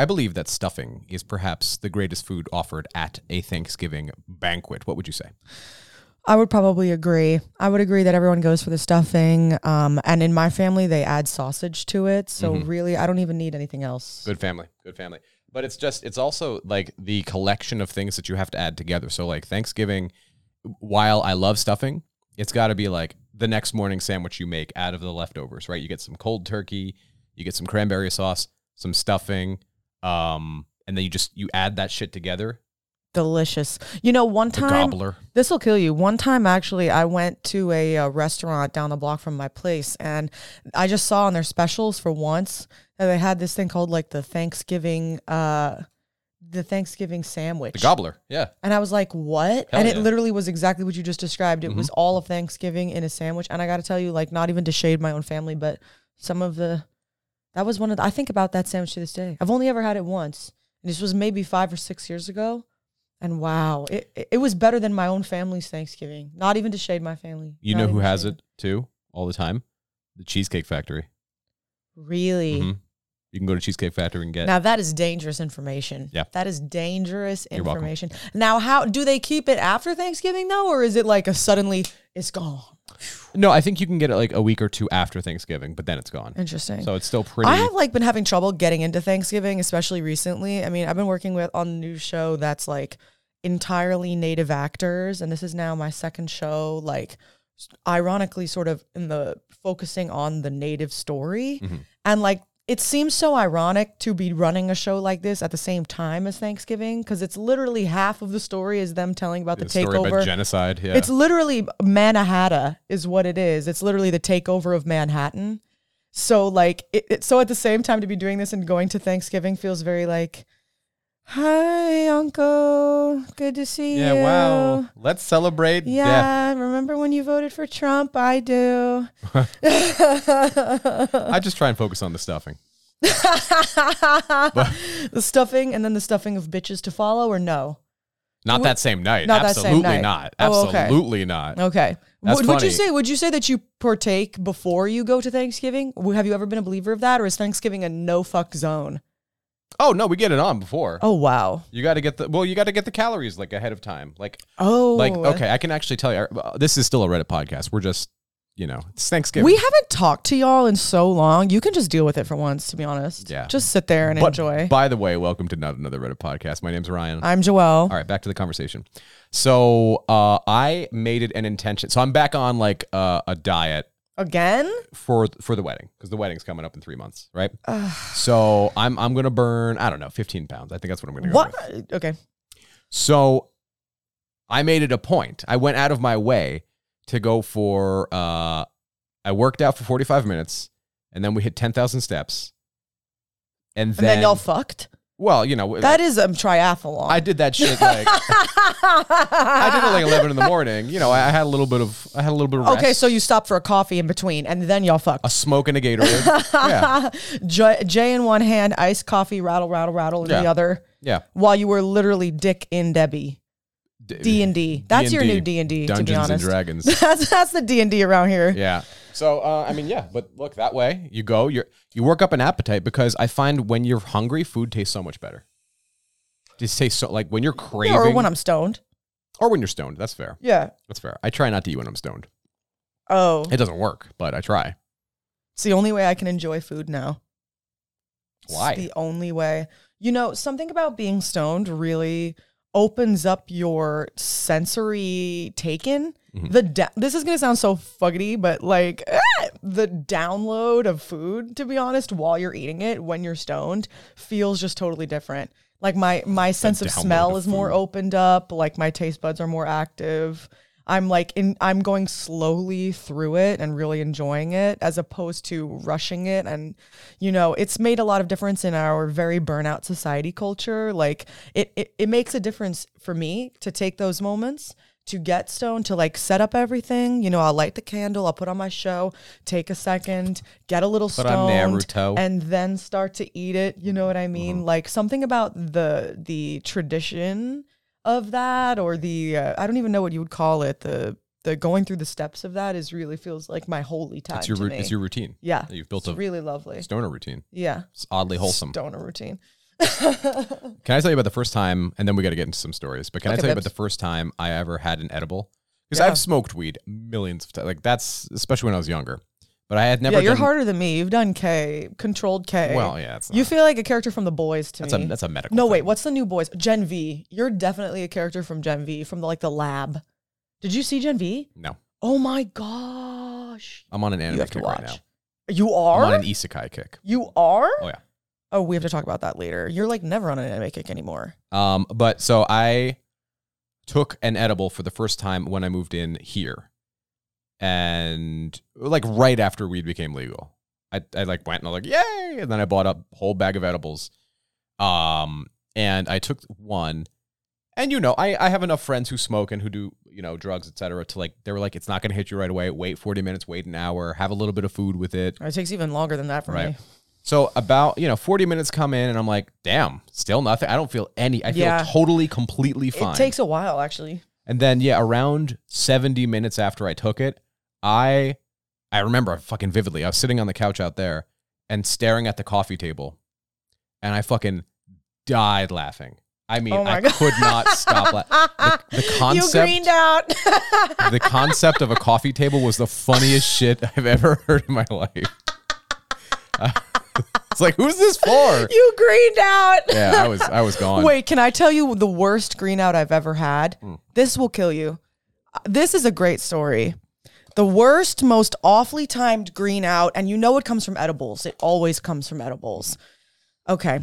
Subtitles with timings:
[0.00, 4.86] I believe that stuffing is perhaps the greatest food offered at a Thanksgiving banquet.
[4.86, 5.32] What would you say?
[6.24, 7.40] I would probably agree.
[7.58, 9.58] I would agree that everyone goes for the stuffing.
[9.62, 12.30] Um, and in my family, they add sausage to it.
[12.30, 14.22] So really, I don't even need anything else.
[14.24, 14.68] Good family.
[14.84, 15.18] Good family.
[15.52, 18.78] But it's just it's also like the collection of things that you have to add
[18.78, 19.10] together.
[19.10, 20.12] So like Thanksgiving,
[20.78, 22.04] while I love stuffing,
[22.38, 25.68] it's got to be like the next morning sandwich you make out of the leftovers,
[25.68, 25.82] right?
[25.82, 26.94] You get some cold turkey,
[27.34, 29.58] you get some cranberry sauce, some stuffing,
[30.02, 32.60] um, and then you just you add that shit together.
[33.12, 33.78] Delicious.
[34.02, 35.16] You know, one time gobbler.
[35.34, 35.92] this will kill you.
[35.92, 39.96] One time, actually, I went to a, uh restaurant down the block from my place,
[39.96, 40.30] and
[40.74, 42.68] I just saw on their specials for once
[42.98, 45.82] that they had this thing called like the Thanksgiving, uh,
[46.50, 47.72] the Thanksgiving sandwich.
[47.72, 48.18] The gobbler.
[48.28, 48.48] Yeah.
[48.62, 49.68] And I was like, what?
[49.70, 50.02] Hell and it yeah.
[50.02, 51.64] literally was exactly what you just described.
[51.64, 53.46] It was all of Thanksgiving in a sandwich.
[53.50, 55.78] And I got to tell you, like, not even to shade my own family, but
[56.18, 56.84] some of the,
[57.54, 59.36] that was one of the, I think about that sandwich to this day.
[59.40, 60.52] I've only ever had it once.
[60.82, 62.64] And this was maybe five or six years ago.
[63.20, 66.30] And wow, it, it- was better than my own family's Thanksgiving.
[66.34, 67.56] Not even to shade my family.
[67.60, 69.62] You know who has it too all the time?
[70.16, 71.06] The Cheesecake Factory.
[71.96, 72.60] Really?
[72.60, 72.78] Mhm.
[73.32, 74.46] You can go to Cheesecake Factory and get.
[74.46, 76.08] Now that is dangerous information.
[76.12, 76.24] Yeah.
[76.32, 77.80] That is dangerous You're welcome.
[77.84, 78.10] information.
[78.34, 81.84] Now how do they keep it after Thanksgiving though or is it like a suddenly
[82.14, 82.62] it's gone?
[83.34, 85.86] No, I think you can get it like a week or two after Thanksgiving, but
[85.86, 86.34] then it's gone.
[86.36, 86.82] Interesting.
[86.82, 87.50] So it's still pretty.
[87.50, 90.64] I have like been having trouble getting into Thanksgiving, especially recently.
[90.64, 92.96] I mean, I've been working with on a new show that's like
[93.44, 96.78] entirely native actors, and this is now my second show.
[96.84, 97.16] Like,
[97.86, 101.80] ironically, sort of in the focusing on the native story, Mhm.
[102.04, 105.56] and like it seems so ironic to be running a show like this at the
[105.56, 109.58] same time as Thanksgiving because it's literally half of the story is them telling about
[109.58, 110.06] the, the takeover.
[110.06, 110.78] about genocide.
[110.80, 110.94] Yeah.
[110.94, 113.66] It's literally Manhattan is what it is.
[113.66, 115.60] It's literally the takeover of Manhattan.
[116.12, 118.88] So like it, it- so at the same time to be doing this and going
[118.90, 120.46] to Thanksgiving feels very like
[121.32, 124.14] Hi uncle, good to see yeah.
[124.14, 124.18] you.
[124.18, 124.86] Yeah, wow.
[124.96, 125.86] Let's celebrate.
[125.86, 128.16] Yeah, remember when you voted for Trump?
[128.16, 129.06] I do.
[129.32, 129.46] I
[131.40, 132.58] just try and focus on the stuffing.
[133.00, 133.14] the
[135.20, 137.78] stuffing and then the stuffing of bitches to follow or no?
[138.44, 139.28] Not that same night.
[139.28, 140.02] Not that same Absolutely night.
[140.02, 140.34] not.
[140.40, 140.78] Oh, okay.
[140.78, 141.60] Absolutely not.
[141.60, 141.96] Okay.
[142.24, 145.30] That's would, would you say would you say that you partake before you go to
[145.30, 145.92] Thanksgiving?
[146.12, 149.00] Have you ever been a believer of that or is Thanksgiving a no fuck zone?
[149.78, 150.98] Oh no, we get it on before.
[151.02, 151.62] Oh wow.
[151.70, 152.44] You got to get the well.
[152.44, 154.14] You got to get the calories like ahead of time.
[154.18, 154.94] Like Oh.
[154.96, 156.20] like okay, I can actually tell you.
[156.38, 157.72] uh, This is still a Reddit podcast.
[157.72, 158.10] We're just
[158.56, 159.44] you know it's Thanksgiving.
[159.46, 161.48] We haven't talked to y'all in so long.
[161.48, 163.30] You can just deal with it for once, to be honest.
[163.30, 163.46] Yeah.
[163.46, 164.66] Just sit there and But enjoy.
[164.68, 166.62] By the way, welcome to not another Reddit podcast.
[166.62, 167.20] My name's Ryan.
[167.22, 167.82] I'm Joelle.
[167.82, 168.84] All right, back to the conversation.
[169.30, 171.88] So uh, I made it an intention.
[171.90, 173.89] So I'm back on like uh, a diet
[174.20, 174.70] Again?
[174.92, 177.50] for for the wedding because the wedding's coming up in three months, right?
[178.12, 180.72] so I'm I'm gonna burn I don't know 15 pounds.
[180.72, 181.54] I think that's what I'm gonna go What?
[181.72, 181.92] with.
[181.94, 182.12] Okay.
[182.90, 183.48] So
[184.48, 185.44] I made it a point.
[185.48, 186.64] I went out of my way
[187.06, 188.08] to go for.
[188.12, 188.64] Uh,
[189.24, 190.70] I worked out for 45 minutes,
[191.12, 192.52] and then we hit 10,000 steps,
[193.76, 194.88] and And then, then, y'all fucked?
[195.20, 197.08] Well, you know, That is a triathlon.
[197.10, 200.88] I did that shit like I did it like 11 in the morning.
[200.88, 202.66] You know, I, I had a little bit of I had a little bit of
[202.66, 205.24] rest, Okay, so you stopped for a coffee in between and then y'all fucked.
[205.26, 206.52] a smoke and a Gatorade.
[206.52, 207.10] yeah,
[207.46, 210.42] J, J in one hand, iced coffee, rattle, rattle, rattle in Yeah.
[210.42, 211.20] the other, yeah.
[211.34, 213.36] while you were literally Dick in Debbie.
[214.06, 214.84] D and D.
[214.88, 215.86] That's your new D and D.
[215.86, 216.84] To be Dungeons and Dragons.
[217.00, 218.50] that's that's the D and D around here.
[218.50, 218.82] Yeah.
[219.20, 221.06] So uh, I mean, yeah, but look that way.
[221.12, 221.48] You go.
[221.48, 225.02] You you work up an appetite because I find when you're hungry, food tastes so
[225.02, 225.44] much better.
[226.58, 228.80] Just tastes so like when you're craving, Or when I'm stoned.
[229.38, 229.98] or when you're stoned.
[229.98, 230.38] That's fair.
[230.40, 230.70] Yeah.
[230.88, 231.18] That's fair.
[231.22, 232.28] I try not to eat when I'm stoned.
[233.10, 234.76] Oh, It doesn't work, but I try.
[235.54, 237.20] it's the only way I can enjoy food now.
[238.44, 238.74] It's Why?
[238.74, 239.66] the only way.
[239.98, 242.36] You know, something about being stoned really
[242.74, 246.14] opens up your sensory taken.
[246.34, 246.52] Mhm.
[246.52, 249.18] The da- this is gonna sound so fuggity, but like eh,
[249.62, 254.60] the download of food, to be honest, while you're eating it when you're stoned, feels
[254.60, 255.50] just totally different.
[255.80, 258.52] Like my my sense of smell of is more opened up.
[258.52, 260.48] Like my taste buds are more active.
[260.86, 265.66] I'm like in I'm going slowly through it and really enjoying it as opposed to
[265.66, 266.46] rushing it.
[266.46, 266.74] And
[267.18, 270.92] you know it's made a lot of difference in our very burnout society culture.
[270.92, 274.74] Like it it, it makes a difference for me to take those moments
[275.06, 277.22] to get stoned to like set up everything.
[277.22, 279.12] You know I'll light the candle I'll put on my show
[279.44, 281.48] take a second get a little Put on stoned
[282.18, 283.78] and then start to eat it.
[283.78, 284.58] You know what I mean?
[284.58, 284.66] Mm-hmm.
[284.66, 287.64] like something about the the tradition
[288.04, 291.16] of that or the uh, I don't even know what you would call it the
[291.44, 294.48] the going through the steps of that is really feels like my holy time It's
[294.48, 294.76] your to ru- me.
[294.76, 295.36] it's your routine.
[295.40, 297.44] yeah You've built it's a really lovely stoner routine.
[297.50, 298.72] yeah It's oddly wholesome.
[298.72, 299.38] stoner routine
[299.80, 302.58] Can I tell you about the first time, and then we got to get into
[302.58, 303.08] some stories.
[303.08, 305.50] But can I Okay, tell you about the first time I ever had an edible?
[305.88, 306.08] Because Yeah.
[306.08, 307.64] I've smoked weed millions of times.
[307.66, 309.20] Like that's especially when I was younger.
[309.70, 310.16] But I had never.
[310.16, 310.98] yeah, you're done, harder than me.
[310.98, 312.74] You've done K, controlled K.
[312.74, 314.98] Well, yeah, it's not, you feel like a character from the boys to that's a
[315.06, 315.56] that's a medical.
[315.56, 315.70] no, thing.
[315.70, 316.50] wait, what's the new boys?
[316.56, 317.24] Gen V.
[317.30, 320.02] You're definitely a character from Gen V, from the, like the lab.
[320.60, 321.48] Did you see Gen V?
[321.54, 323.86] No, Oh my gosh.
[323.92, 324.94] I'm on an You anime have to kick right now.
[325.48, 326.14] You I'm on are?
[326.16, 326.98] an isekai kick.
[327.02, 327.70] You are?
[327.80, 327.96] Oh yeah.
[328.52, 329.68] Oh, we have to talk about that later.
[329.68, 331.34] You're like never on an anime kick anymore.
[331.52, 332.96] Um, but so I
[333.86, 336.69] took an edible for the first time when I moved in here,
[337.60, 340.52] and like right after weed became legal,
[340.92, 343.34] I I like went and I was like yay, and then I bought a whole
[343.34, 344.10] bag of edibles,
[344.78, 345.46] um,
[345.76, 347.06] and I took one,
[347.76, 350.36] and you know I I have enough friends who smoke and who do you know
[350.36, 351.04] drugs etc.
[351.06, 352.70] to like they were like it's not gonna hit you right away.
[352.70, 355.36] Wait forty minutes, wait an hour, have a little bit of food with it.
[355.40, 356.70] It takes even longer than that for Right.
[356.70, 356.76] me.
[357.22, 360.68] So about you know forty minutes come in and I'm like damn, still nothing.
[360.70, 361.44] I don't feel any.
[361.44, 361.84] I feel Yeah.
[361.86, 363.14] totally completely fine.
[363.14, 364.22] It takes a while, actually.
[364.46, 367.38] And then yeah, around 70 minutes after I took it,
[367.82, 368.36] I
[368.92, 370.04] I remember fucking vividly.
[370.04, 371.26] I was sitting on the couch out there
[371.68, 373.16] and staring at the coffee table.
[374.02, 374.64] And I fucking
[375.26, 376.16] died laughing.
[376.48, 377.12] I mean, Oh I God.
[377.12, 378.80] could not stop laughing.
[378.90, 380.26] The, the you concept greened out.
[380.28, 384.84] the concept of a coffee table was the funniest shit I've ever heard in my
[384.90, 385.12] life.
[387.52, 388.66] it's like, who's this for?
[388.70, 389.80] you greened out.
[389.92, 391.04] Yeah, I was I was gone.
[391.04, 393.76] Wait, can I tell you the worst green out I've ever had?
[393.80, 393.94] Hmm.
[394.14, 394.98] This will kill you.
[395.54, 396.94] Uh, This is a great story.
[397.60, 401.44] The worst, most awfully timed green out, and you know it comes from edibles.
[401.44, 402.96] It always comes from edibles.
[403.68, 404.00] Okay.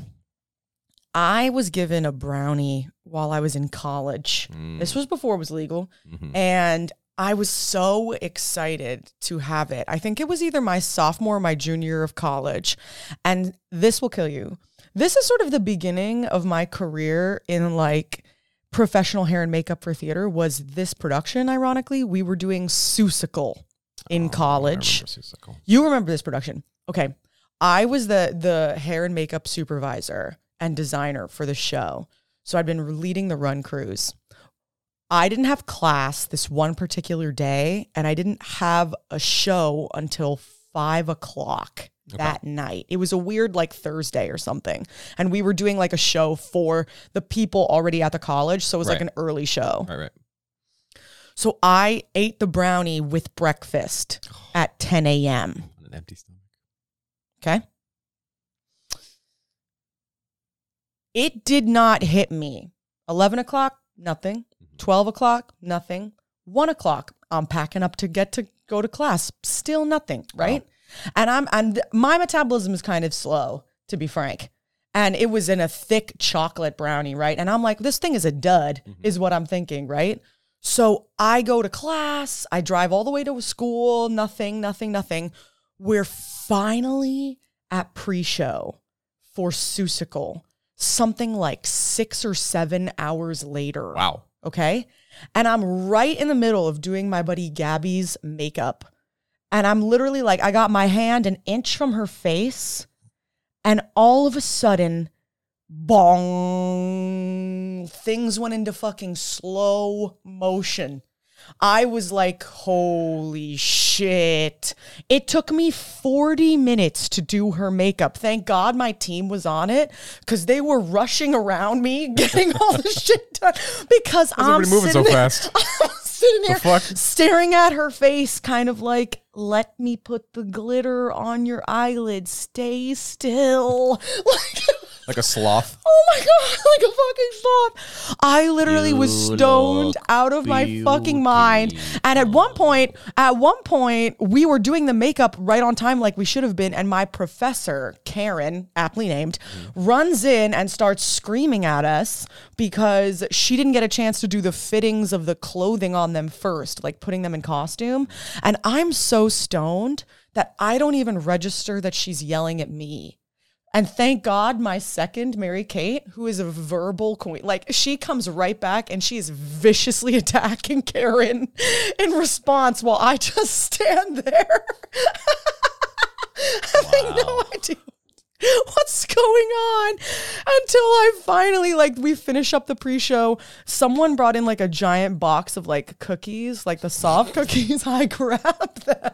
[1.15, 4.47] I was given a brownie while I was in college.
[4.53, 4.77] Mm.
[4.77, 5.89] This was before it was legal.
[6.07, 6.35] Mhm.
[6.35, 9.85] And I was so excited to have it.
[9.87, 12.77] I think it was either my sophomore or my junior year of college.
[13.25, 14.59] And this will kill you.
[14.93, 18.23] This is sort of the beginning of my career in like
[18.71, 22.03] professional hair and makeup for theater was this production ironically.
[22.03, 23.63] We were doing Seussical
[24.09, 25.01] in Oh, college.
[25.01, 25.59] remember.
[25.65, 26.63] You remember this production.
[26.89, 27.15] Okay.
[27.59, 32.07] I was the the hair and makeup supervisor and designer for the show.
[32.43, 34.13] So I'd been leading the run crews.
[35.09, 40.37] I didn't have class this one particular day, and I didn't have a show until
[40.73, 42.85] five o'clock that night.
[42.89, 44.85] It was a weird like Thursday or something.
[45.17, 48.65] And we were doing like a show for the people already at the college.
[48.65, 49.85] So it was like an early show.
[49.87, 50.11] Right, right.
[51.35, 55.63] So I ate the brownie with breakfast at 10 a.m.
[55.79, 56.41] On an empty stomach.
[57.43, 57.61] Okay.
[61.13, 62.71] It did not hit me.
[63.09, 64.45] 11 o'clock, nothing.
[64.63, 64.77] Mm-hmm.
[64.77, 66.13] 12 o'clock, nothing.
[66.45, 69.31] 1 o'clock, I'm packing up to get to go to class.
[69.43, 70.63] Still nothing, right?
[71.15, 74.49] And I'm and my metabolism is kind of slow, to be frank.
[74.93, 77.37] And it was in a thick chocolate brownie, right?
[77.37, 79.01] And I'm like, this thing is a dud, mm-hmm.
[79.03, 80.19] is what I'm thinking, right?
[80.61, 85.31] So I go to class, I drive all the way to school, nothing, nothing, nothing.
[85.77, 88.79] We're finally at pre show
[89.33, 90.41] for Seussical,
[90.75, 93.93] something like six or seven hours later.
[93.93, 94.23] Wow.
[94.43, 94.87] Okay.
[95.35, 98.85] And I'm right in the middle of doing my buddy Gabby's makeup.
[99.51, 102.85] And I'm literally like, I got my hand an inch from her face.
[103.63, 105.09] And all of a sudden,
[105.69, 107.07] bong,
[107.87, 111.01] things went into fucking slow motion.
[111.61, 114.73] I was like, holy shit.
[115.09, 118.17] It took me 40 minutes to do her makeup.
[118.17, 122.73] Thank God my team was on it because they were rushing around me getting all
[122.73, 123.53] the shit done
[123.89, 125.49] because I'm moving so fast?
[126.27, 126.81] Sitting there fuck?
[126.81, 132.27] staring at her face, kind of like, let me put the glitter on your eyelid.
[132.27, 134.01] Stay still.
[134.25, 134.63] Like,
[135.07, 135.77] Like a sloth.
[135.85, 138.15] Oh my god, like a fucking sloth.
[138.21, 141.73] I literally was stoned look out of my fucking mind.
[142.03, 146.01] And at one point, at one point, we were doing the makeup right on time
[146.01, 149.71] like we should have been and my professor, Karen, aptly named, mm.
[149.75, 154.41] runs in and starts screaming at us because she didn't get a chance to do
[154.41, 158.09] the fittings of the clothing on them first, like putting them in costume.
[158.43, 163.16] And I'm so stoned that I don't even register that she's yelling at me.
[163.77, 168.27] And thank God, my second, Mary Kate, who is a verbal queen, like she comes
[168.27, 171.49] right back and she is viciously attacking Karen
[171.99, 174.65] in response while I just stand there
[176.73, 177.77] having no idea
[178.65, 183.37] what's going on until I finally like we finish up the pre-show.
[183.65, 187.83] Someone brought in like a giant box of like cookies, like the soft cookies.
[187.85, 189.13] I grabbed them.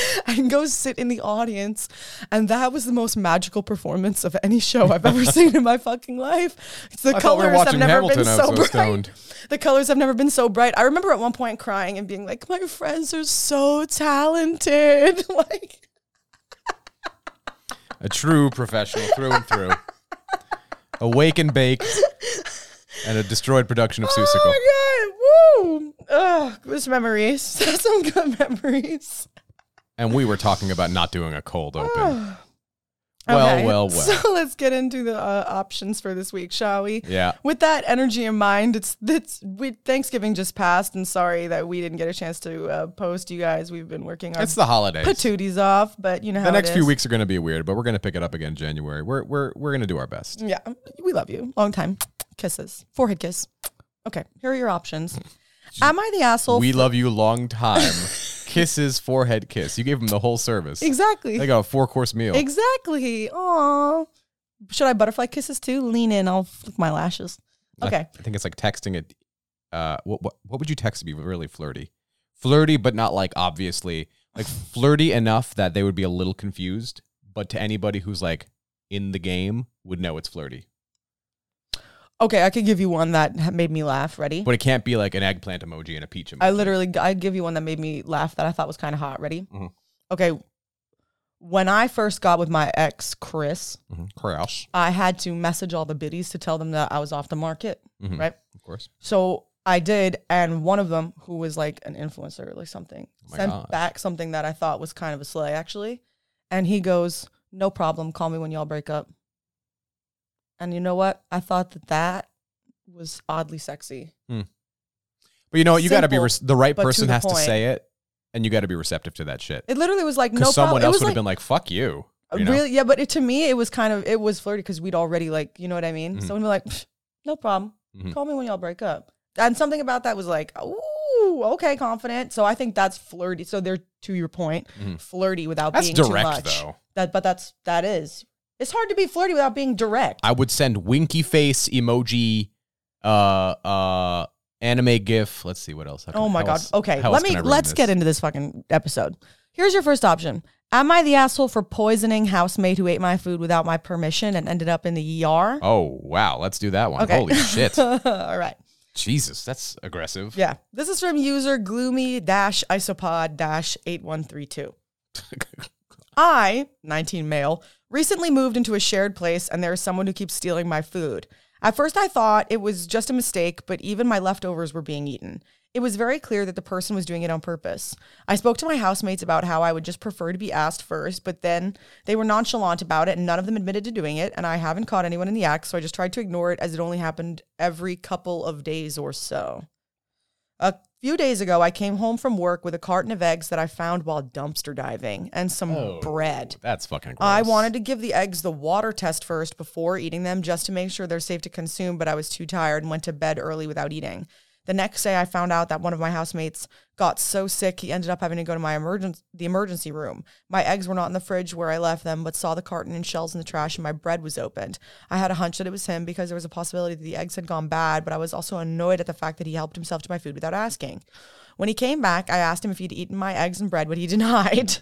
[0.26, 1.88] and go sit in the audience.
[2.30, 5.78] And that was the most magical performance of any show I've ever seen in my
[5.78, 6.88] fucking life.
[6.92, 8.16] It's the I thought we colors have never Hamilton.
[8.18, 8.68] been so so bright.
[8.68, 9.10] stoned.
[9.48, 10.74] The colors have never been so bright.
[10.76, 15.88] I remember at one point crying and being like, "My friends are so talented." like,
[18.00, 19.70] A true professional through and through.
[21.00, 21.82] Awake and bake,
[23.06, 24.40] and a destroyed production of Seussical.
[24.44, 25.08] oh
[25.64, 25.94] my god, woo!
[26.08, 27.42] Ugh, good memories.
[27.42, 29.28] Some good memories.
[29.98, 32.36] And we were talking about not doing a cold open.
[33.28, 34.00] Well, Well, well, well.
[34.00, 37.02] So let's get into the uh, options for this week, shall we?
[37.06, 37.34] Yeah.
[37.44, 41.80] With that energy in mind, it's it's we Thanksgiving just passed, and sorry that we
[41.80, 43.70] didn't get a chance to uh, post you guys.
[43.70, 45.06] We've been working our It's the holidays.
[45.06, 47.64] patooties off, but you know how the next few weeks are going to be weird,
[47.64, 49.02] but we're going to pick it up again January.
[49.02, 50.40] We're we're we're going to do our best.
[50.40, 50.58] Yeah,
[51.00, 51.52] we love you.
[51.56, 51.98] Long time.
[52.38, 52.84] Kisses.
[52.90, 53.46] Forehead kiss.
[54.04, 55.16] Okay, here are your options.
[55.80, 56.60] Am I the asshole?
[56.60, 57.80] we love you long time.
[58.46, 59.78] Kisses, forehead kiss.
[59.78, 60.82] You gave them the whole service.
[60.82, 61.38] exactly.
[61.38, 62.34] They got a four course meal.
[62.36, 63.30] Exactly.
[63.30, 64.04] Aw.
[64.70, 65.80] Should I butterfly kisses too?
[65.80, 66.28] Lean in.
[66.28, 67.38] I'll flick my lashes.
[67.80, 68.06] I- Okay.
[68.18, 69.14] I think it's like texting it.
[69.72, 71.90] Uh, what what what would you text to be really flirty?
[72.34, 77.00] Flirty, but not like obviously like flirty enough that they would be a little confused,
[77.32, 78.46] but to anybody who's like
[78.90, 80.66] in the game would know it's flirty.
[82.22, 84.18] Okay, I could give you one that made me laugh.
[84.18, 84.42] Ready?
[84.42, 86.38] But it can't be like an eggplant emoji and a peach emoji.
[86.40, 88.94] I literally, I'd give you one that made me laugh that I thought was kind
[88.94, 89.20] of hot.
[89.20, 89.42] Ready?
[89.52, 89.72] Mhm.
[90.10, 90.38] Okay.
[91.40, 94.14] When I first got with my ex, Chris, Mhm.
[94.14, 97.28] Crash, I had to message all the biddies to tell them that I was off
[97.28, 98.18] the market, Mhm.
[98.18, 98.34] right?
[98.54, 98.88] of course.
[99.00, 103.08] So I did, and one of them, who was like an influencer or like something,
[103.32, 103.66] Oh sent gosh.
[103.70, 106.00] back something that I thought was kind of a slay, actually.
[106.52, 108.12] And he goes, "No problem.
[108.12, 109.08] Call me when y'all break up."
[110.62, 111.22] And you know what?
[111.30, 112.28] I thought that that
[112.86, 114.12] was oddly sexy.
[114.28, 115.82] But you know what?
[115.82, 117.44] You got to be res- the right but to person the has to point.
[117.44, 117.84] say it,
[118.32, 119.64] and you got to be receptive to that shit.
[119.68, 120.68] It literally was like no Because problem.
[120.68, 122.04] someone It else was would like, have been like, "Fuck you."
[122.34, 122.52] you know?
[122.52, 122.84] really, yeah.
[122.84, 125.58] But it, to me, it was kind of it was flirty because we'd already like,
[125.58, 126.18] you know what I mean?
[126.18, 126.26] Mhm.
[126.26, 126.86] So we'd be like, "Psh,
[127.26, 127.72] "No problem.
[127.96, 128.14] Mhm.
[128.14, 132.32] Call me when y'all break up." And something about that was like, "Ooh, okay, confident."
[132.32, 133.44] So I think that's flirty.
[133.44, 134.98] So they're to your point, Mhm.
[135.00, 136.44] flirty without That's being too much.
[136.44, 136.76] though.
[136.94, 138.24] That, but that's that is.
[138.62, 140.20] It's hard to be flirty without being direct.
[140.22, 142.50] I would send winky face emoji,
[143.02, 144.26] uh, uh,
[144.60, 145.44] anime gif.
[145.44, 146.04] Let's see what else.
[146.04, 146.52] How can- oh my god.
[146.52, 147.74] else- okay, let me can I ruin let's this?
[147.74, 149.16] get into this fucking episode.
[149.50, 150.44] Here's your first option.
[150.70, 154.48] Am I the asshole for poisoning housemate who ate my food without my permission and
[154.48, 155.58] ended up in the ER?
[155.60, 157.02] Oh wow, let's do that one.
[157.02, 157.16] Okay.
[157.16, 158.54] Holy shit, All right.
[158.94, 160.36] Jesus, that's aggressive.
[160.36, 160.54] Yeah.
[160.72, 164.72] This is from user gloomy dash isopod dash 8132.
[166.16, 170.34] I, 19 male, recently moved into a shared place and there is someone who keeps
[170.34, 171.26] stealing my food.
[171.60, 175.06] At first, I thought it was just a mistake, but even my leftovers were being
[175.06, 175.42] eaten.
[175.74, 177.94] It was very clear that the person was doing it on purpose.
[178.26, 181.22] I spoke to my housemates about how I would just prefer to be asked first,
[181.22, 184.32] but then they were nonchalant about it and none of them admitted to doing it.
[184.36, 186.60] And I haven't caught anyone in the act, so I just tried to ignore it
[186.60, 189.66] as it only happened every couple of days or so.
[190.60, 193.58] A few days ago, I came home from work with a carton of eggs that
[193.58, 196.54] I found while dumpster diving and some Oh, bread.
[196.60, 197.16] That's fucking.
[197.16, 197.26] Gross.
[197.26, 200.72] I wanted to give the eggs the water test first before eating them just to
[200.72, 203.40] make sure they're safe to consume, but I was too tired and went to bed
[203.40, 204.28] early without eating.
[204.64, 207.90] The next day, I found out that one of my housemates got so sick he
[207.90, 210.24] ended up having to go to my emergency the emergency room.
[210.48, 212.94] My eggs were not in the fridge where I left them, but saw the carton
[212.94, 214.78] and shells in the trash, and my bread was opened.
[215.10, 217.16] I had a hunch that it was him because there was a possibility that the
[217.16, 219.76] eggs had gone bad, but I was also annoyed at the fact that he helped
[219.76, 221.02] himself to my food without asking.
[221.56, 223.98] When he came back, I asked him if he'd eaten my eggs and bread, but
[223.98, 224.78] he denied.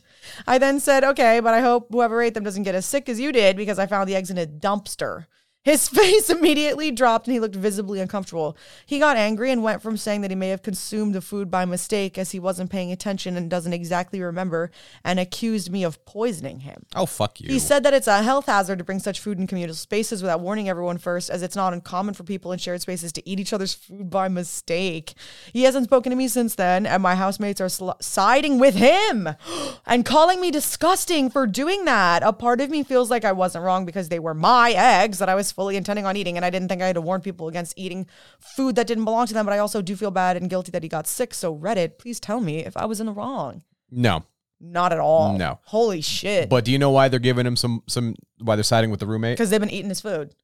[0.47, 3.19] I then said, okay, but I hope whoever ate them doesn't get as sick as
[3.19, 5.27] you did because I found the eggs in a dumpster.
[5.63, 8.57] His face immediately dropped and he looked visibly uncomfortable.
[8.87, 11.65] He got angry and went from saying that he may have consumed the food by
[11.65, 14.71] mistake as he wasn't paying attention and doesn't exactly remember
[15.05, 16.87] and accused me of poisoning him.
[16.97, 17.49] Oh fuck you.
[17.49, 20.41] He said that it's a health hazard to bring such food in communal spaces without
[20.41, 23.53] warning everyone first, as it's not uncommon for people in shared spaces to eat each
[23.53, 25.15] other's food by mistake.
[25.53, 29.29] He hasn't spoken to me since then, and my housemates are sl- siding with him
[29.87, 32.23] and calling me disgusting for doing that.
[32.23, 35.29] A part of me feels like I wasn't wrong because they were my eggs that
[35.29, 37.49] I was fully intending on eating, and I didn't think I had to warn people
[37.49, 38.07] against eating
[38.39, 39.47] food that didn't belong to them.
[39.47, 41.35] But I also do feel bad and guilty that he got sick.
[41.35, 43.63] So, Reddit, please tell me if I was in the wrong.
[43.91, 44.25] no.
[44.63, 45.39] Not at all.
[45.39, 45.59] No.
[45.65, 46.51] Holy shit.
[46.51, 49.07] But do you know why they're giving him some some why they're siding with the
[49.07, 49.39] roommate?
[49.39, 50.35] Because they've been eating his food.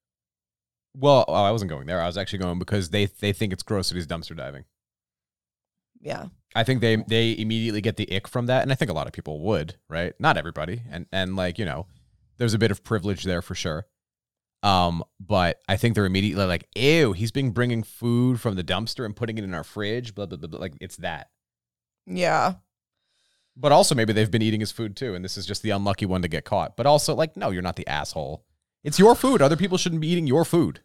[0.94, 2.00] Well, oh, I wasn't going there.
[2.00, 4.64] I was actually going because they they think it's gross that he's dumpster diving.
[6.00, 6.28] Yeah.
[6.54, 9.06] I think they they immediately get the ick from that, and I think a lot
[9.06, 10.14] of people would, right?
[10.18, 11.86] Not everybody, and and like you know,
[12.38, 13.86] there's a bit of privilege there for sure.
[14.62, 19.04] Um, but I think they're immediately like, "Ew, he's been bringing food from the dumpster
[19.04, 20.48] and putting it in our fridge." Blah blah blah.
[20.48, 20.60] blah.
[20.60, 21.30] Like it's that.
[22.06, 22.54] Yeah.
[23.56, 26.06] But also maybe they've been eating his food too, and this is just the unlucky
[26.06, 26.76] one to get caught.
[26.76, 28.44] But also, like, no, you're not the asshole.
[28.84, 29.40] It's your food.
[29.40, 30.80] Other people shouldn't be eating your food.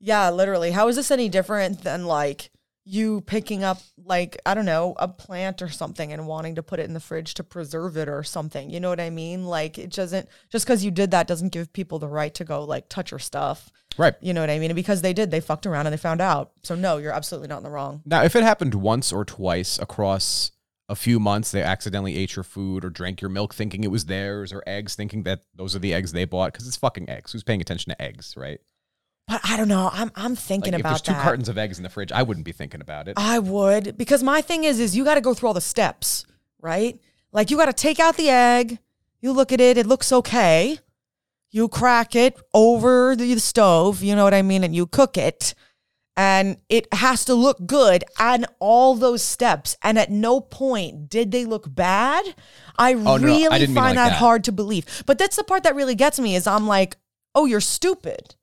[0.00, 0.70] Yeah, literally.
[0.70, 2.50] How is this any different than like
[2.84, 6.80] you picking up like I don't know, a plant or something and wanting to put
[6.80, 8.70] it in the fridge to preserve it or something.
[8.70, 9.44] You know what I mean?
[9.46, 12.64] Like it doesn't just cuz you did that doesn't give people the right to go
[12.64, 13.70] like touch your stuff.
[13.96, 14.14] Right.
[14.20, 14.70] You know what I mean?
[14.70, 16.52] And because they did, they fucked around and they found out.
[16.62, 18.02] So no, you're absolutely not in the wrong.
[18.04, 20.50] Now, if it happened once or twice across
[20.88, 24.06] a few months, they accidentally ate your food or drank your milk thinking it was
[24.06, 27.32] theirs, or eggs thinking that those are the eggs they bought because it's fucking eggs.
[27.32, 28.60] Who's paying attention to eggs, right?
[29.32, 29.88] But I don't know.
[29.92, 31.22] I'm I'm thinking Like if there's about two that.
[31.22, 33.14] cartons of eggs in the fridge, I wouldn't be thinking about it.
[33.16, 36.26] I would because my thing is is you got to go through all the steps,
[36.60, 36.98] right?
[37.32, 38.78] Like you got to take out the egg,
[39.20, 40.78] you look at it, it looks okay.
[41.50, 45.54] You crack it over the stove, you know what I mean, and you cook it.
[46.14, 49.76] And it has to look good and all those steps.
[49.82, 52.22] And at no point did they look bad.
[52.78, 54.16] I Oh, really didn't mean find like that, that.
[54.18, 55.04] hard to believe.
[55.06, 56.96] But that's the part that really gets me is I'm like,
[57.34, 58.34] oh, you're stupid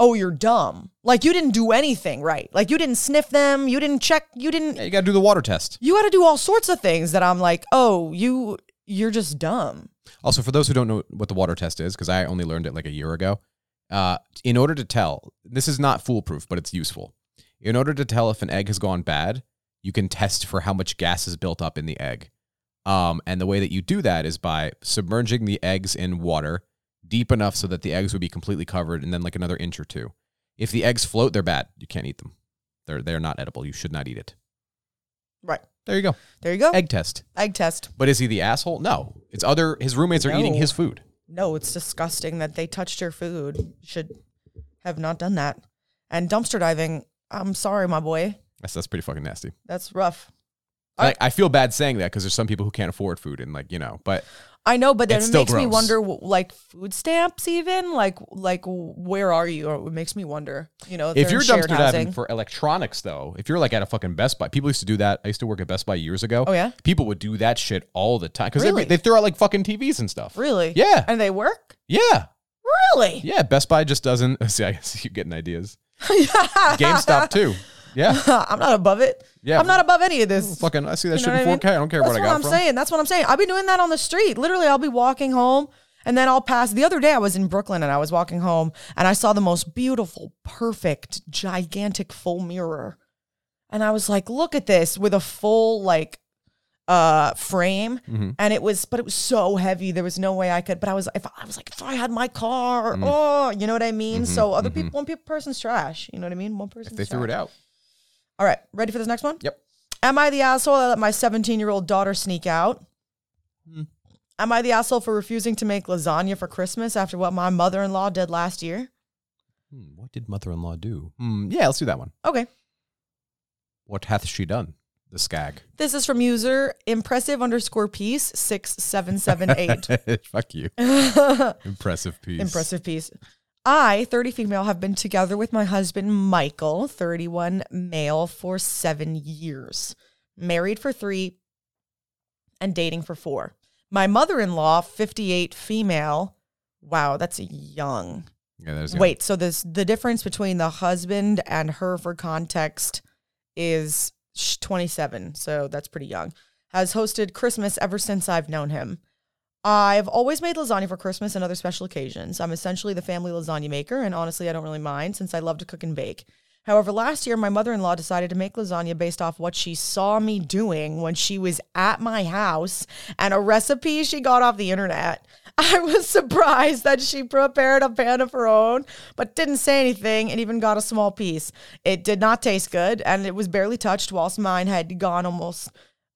[0.00, 0.90] oh, you're dumb.
[1.04, 2.48] Like you didn't do anything right.
[2.52, 3.68] Like you didn't sniff them.
[3.68, 4.26] You didn't check.
[4.34, 4.76] You didn't.
[4.76, 5.78] Yeah, you got to do the water test.
[5.80, 9.38] You got to do all sorts of things that I'm like, oh, you you're just
[9.38, 9.90] dumb.
[10.24, 12.66] Also, for those who don't know what the water test is, because I only learned
[12.66, 13.40] it like a year ago,
[13.90, 17.14] uh, in order to tell, this is not foolproof, but it's useful.
[17.60, 19.42] In order to tell if an egg has gone bad,
[19.82, 22.30] you can test for how much gas is built up in the egg.
[22.86, 26.62] Um, and the way that you do that is by submerging the eggs in water
[27.10, 29.78] deep enough so that the eggs would be completely covered and then like another inch
[29.78, 30.12] or two.
[30.56, 31.68] If the eggs float, they're bad.
[31.76, 32.32] You can't eat them.
[32.86, 33.66] They're they're not edible.
[33.66, 34.34] You should not eat it.
[35.42, 35.60] Right.
[35.86, 36.16] There you go.
[36.40, 36.70] There you go.
[36.70, 37.24] Egg, test.
[37.36, 37.90] Egg test.
[37.96, 38.80] But is he the asshole?
[38.80, 39.16] No.
[39.30, 41.02] It's other his roommates are eating his food.
[41.28, 43.74] No, it's disgusting that they touched your food.
[43.82, 44.10] Should
[44.84, 45.60] have not done that.
[46.10, 47.04] And dumpster diving.
[47.30, 48.36] I'm sorry, my boy.
[48.60, 49.52] That's that's pretty fucking nasty.
[49.66, 50.30] That's rough.
[51.00, 53.52] I, I feel bad saying that because there's some people who can't afford food and
[53.52, 54.24] like you know, but
[54.66, 55.72] I know, but then It's it still makes me gross.
[55.72, 59.68] wonder, w- like food stamps, even like like where are you?
[59.68, 60.68] Or it makes me wonder.
[60.86, 62.12] You know, if they're you're in shared dumpster diving housing.
[62.12, 64.98] for electronics though, if you're like at a fucking Best Buy, people used to do
[64.98, 65.20] that.
[65.24, 66.44] I used to work at Best Buy years ago.
[66.46, 66.72] Oh, yeah?
[66.84, 68.84] people would do that shit all the time because Really?
[68.84, 70.36] they throw out like fucking TVs and stuff.
[70.36, 71.76] really, Yeah, and they work.
[71.88, 72.26] yeah,
[72.94, 73.20] Really?
[73.24, 73.42] yeah.
[73.42, 74.38] Best Buy just doesn't.
[74.50, 75.78] See, I guess you're getting ideas.
[76.02, 77.54] GameStop too.
[77.94, 79.22] Yeah, I'm not above it.
[79.42, 79.58] Yeah.
[79.60, 80.58] I'm not above any of this.
[80.60, 80.86] fucking.
[80.86, 81.64] I see that You shit in what 4K.
[81.70, 82.50] I I, don't care That's what I what got I'm from.
[82.50, 82.74] saying.
[82.74, 83.24] That's what I'm saying.
[83.28, 84.36] I'll be doing that on the street.
[84.38, 85.68] Literally, I'll be walking home
[86.04, 86.72] and then I'll pass.
[86.72, 89.32] The other day, I was in Brooklyn and I was walking home and I saw
[89.32, 92.98] the most beautiful, perfect, gigantic full mirror.
[93.70, 96.18] And I was like, look at this with a full, like,
[96.88, 98.30] uh frame Mm-hmm.
[98.36, 100.88] and it was but it was so heavy there was no way i could but
[100.88, 103.04] i was if i was like if i had my car Mm-hmm.
[103.06, 106.26] oh you know what i mean so other people one people person's trash you know
[106.26, 107.52] what i mean one person They threw it out.
[108.40, 109.56] All right ready for this next one Yep.
[110.02, 112.84] Am I the asshole that let my 17 year old daughter sneak out?
[113.70, 113.82] Hmm.
[114.38, 117.82] Am I the asshole for refusing to make lasagna for Christmas after what my mother
[117.82, 118.88] in law did last year?
[119.70, 121.12] Hmm, what did mother-in-law do?
[121.18, 122.12] Hmm, yeah, let's do that one.
[122.24, 122.46] Okay.
[123.84, 124.72] What hath she done?
[125.12, 125.60] The skag.
[125.76, 130.24] This is from user impressive underscore piece 6778.
[130.26, 130.70] Fuck you.
[131.64, 132.40] Impressive piece.
[132.40, 133.10] impressive piece.
[133.64, 139.94] I, 30 female, have been together with my husband Michael, 31 male, for seven years,
[140.36, 141.36] married for three,
[142.60, 143.54] and dating for four.
[143.90, 146.36] My mother in law, 58 female.
[146.80, 148.24] Wow, that's young.
[148.58, 153.02] Yeah, there's Wait, so this the difference between the husband and her for context
[153.56, 156.32] is sh- 27, so that's pretty young.
[156.68, 158.98] Has hosted Christmas ever since I've known him.
[159.62, 162.40] I've always made lasagna for Christmas and other special occasions.
[162.40, 165.58] I'm essentially the family lasagna maker, and honestly, I don't really mind since I love
[165.58, 166.24] to cook and bake.
[166.64, 169.74] However, last year, my mother in law decided to make lasagna based off what she
[169.74, 172.86] saw me doing when she was at my house
[173.18, 175.26] and a recipe she got off the internet.
[175.58, 178.84] I was surprised that she prepared a pan of her own,
[179.16, 181.50] but didn't say anything and even got a small piece.
[181.84, 185.70] It did not taste good, and it was barely touched, whilst mine had gone almost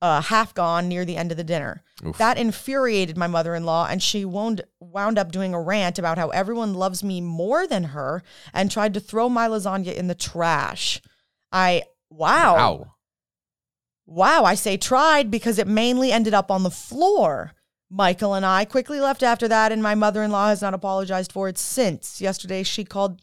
[0.04, 1.82] uh, half gone near the end of the dinner.
[2.18, 6.18] That infuriated my mother in law, and she wound, wound up doing a rant about
[6.18, 10.14] how everyone loves me more than her and tried to throw my lasagna in the
[10.14, 11.00] trash.
[11.50, 12.54] I, wow.
[12.54, 12.94] Wow.
[14.04, 17.54] Wow, I say tried because it mainly ended up on the floor.
[17.88, 21.32] Michael and I quickly left after that, and my mother in law has not apologized
[21.32, 22.20] for it since.
[22.20, 23.22] Yesterday, she called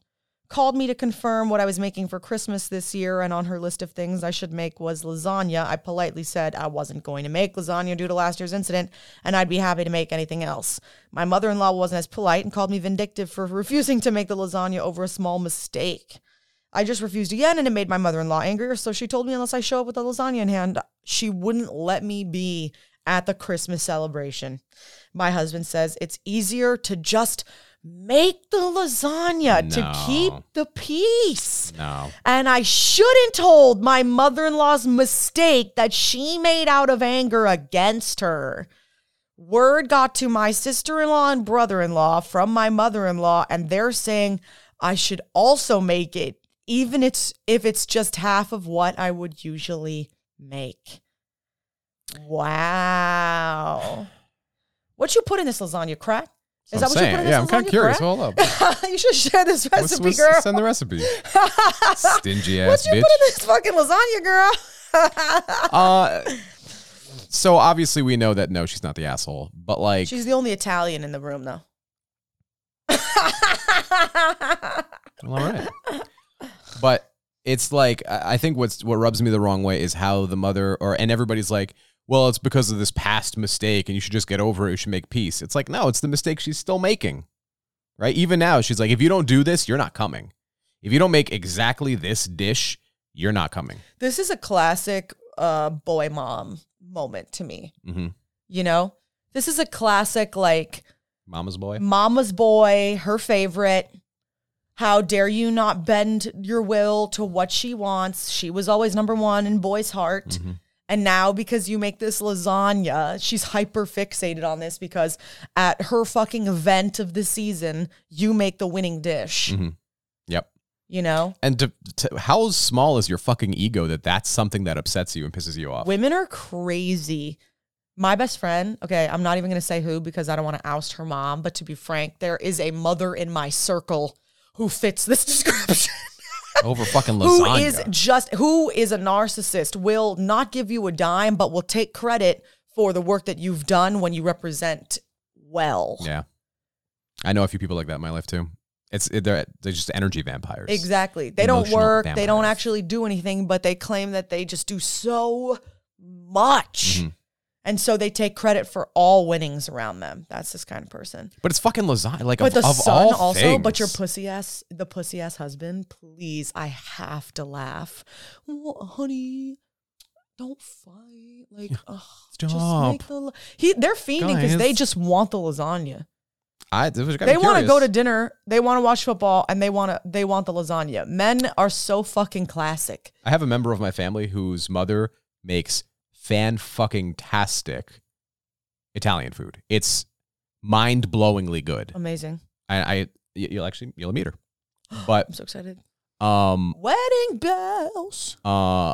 [0.52, 3.58] called me to confirm what I was making for Christmas this year, and on her
[3.58, 5.66] list of things I should make was lasagna.
[5.66, 8.90] I politely said I wasn't going to make lasagna due to last year's incident,
[9.24, 10.82] and I'd be happy to make anything else.
[11.10, 14.28] My mother in law wasn't as polite and called me vindictive for refusing to make
[14.28, 16.20] the lasagna over a small mistake.
[16.74, 18.76] I just refused again, and it made my mother in law angrier.
[18.76, 21.74] So she told me unless I show up with the lasagna in hand, she wouldn't
[21.74, 22.74] let me be
[23.08, 24.60] at the Christmas celebration.
[25.14, 27.46] My husband says it's easier to just
[27.84, 31.74] make the lasagna to keep the peace.
[31.78, 32.12] No.
[32.26, 37.48] And I shouldn't hold my mother in law's mistake that she made out of anger
[37.48, 38.68] against her.
[39.38, 43.18] Word got to my sister in law and brother in law from my mother in
[43.18, 44.40] law, and they're saying
[44.80, 46.36] I should also make it,
[46.68, 51.02] even it's, if it's just half of what I would usually make.
[52.20, 54.06] Wow.
[54.96, 55.98] What you put in this lasagna?
[55.98, 56.30] Crack?
[56.74, 57.16] Is that I'm what saying.
[57.16, 57.98] you in yeah, I'm kind of curious.
[57.98, 58.06] Crack?
[58.08, 58.84] Hold up.
[58.90, 60.42] you should share this recipe, what's- girl.
[60.42, 61.00] Send the recipe.
[61.96, 63.02] Stingy What ass you bitch.
[63.02, 64.52] put in this fucking lasagna, girl?
[65.74, 66.22] Uh,
[67.30, 70.52] so obviously we know that no, she's not the asshole, but like, She's the only
[70.52, 71.62] Italian in the room, though.
[75.24, 75.68] all right.
[76.82, 77.10] But
[77.46, 80.38] it's like I I think what's what rubs me the wrong way is how the
[80.38, 81.74] mother or and everybody's like,
[82.12, 84.72] well, it's because of this past mistake, and you should just get over it.
[84.72, 85.42] You should make peace.
[85.42, 87.24] It's like no, it's the mistake she's still making,
[87.98, 88.14] right?
[88.14, 90.34] Even now, she's like, if you don't do this, you're not coming.
[90.84, 92.78] If you don't make exactly this dish,
[93.14, 93.78] you're not coming.
[94.00, 97.74] This is a classic uh, boy mom moment to me.
[97.86, 98.08] hmm
[98.50, 98.94] You know,
[99.34, 100.84] this is a classic like
[101.28, 101.80] Mama's boy.
[101.80, 103.90] mama's boy, her favorite.
[104.76, 108.30] How dare you not bend your will to what she wants?
[108.32, 110.30] She was always number one in boy's heart.
[110.42, 110.60] Mhm.
[110.92, 115.18] And now, because you make this lasagna, she's hyper fixated on this because
[115.56, 119.54] at her fucking event of the season, you make the winning dish.
[119.54, 119.78] Mhm.
[120.28, 120.50] Yep.
[120.90, 124.78] You know, And to, to, how small is your fucking ego that that's something that
[124.78, 125.88] upsets you and pisses you off?
[125.88, 127.38] women are crazy.
[127.96, 130.58] My best friend, okay, I'm not even going to say who because I don't want
[130.58, 134.18] to oust her mom, but to be frank, there is a mother in my circle
[134.56, 135.94] who fits this description.
[136.64, 137.66] Over fucking who lasagna.
[137.66, 141.94] is just who is a narcissist will not give you a dime but will take
[141.94, 142.44] credit
[142.76, 145.00] for the work that you've done when you represent
[145.36, 145.98] well.
[146.02, 146.24] Yeah.
[147.24, 148.50] I know a few people like that in my life too.
[148.92, 150.70] It's it- they're they're just energy vampires.
[150.70, 151.30] Exactly.
[151.30, 154.68] They don't Emotional work, they don't actually do anything, but they claim that they just
[154.68, 155.60] do so
[156.00, 157.00] much.
[157.02, 157.14] Mhm.
[157.64, 160.26] And so they take credit for all winnings around them.
[160.30, 161.32] That's this kind of person.
[161.44, 162.24] But it's fucking lasagna.
[162.24, 165.36] Like But of, the of son all also, but your pussy ass, the pussy ass
[165.36, 168.04] husband, please, I have to laugh.
[168.48, 169.58] Well, honey,
[170.40, 171.46] don't fight.
[171.52, 172.02] Like, ugh,
[172.40, 172.92] just Stop.
[172.92, 173.32] make the.
[173.58, 176.08] He, they're fiending because they just want the lasagna.
[176.72, 178.32] I, this was- They want to go to dinner.
[178.48, 180.02] They want to watch football, and they want to.
[180.04, 181.06] They want the lasagna.
[181.06, 183.12] Men are so fucking classic.
[183.24, 185.12] I have a member of my family whose mother
[185.44, 185.84] makes
[186.32, 188.00] fan fucking tastic
[188.96, 189.62] Italian food.
[189.70, 190.06] It's
[190.62, 191.92] mind blowingly good.
[191.94, 192.40] Amazing.
[192.70, 194.34] I, I you'll actually you'll meet her.
[195.08, 195.80] But I'm so excited.
[196.20, 198.38] um Wedding bells.
[198.46, 198.94] uh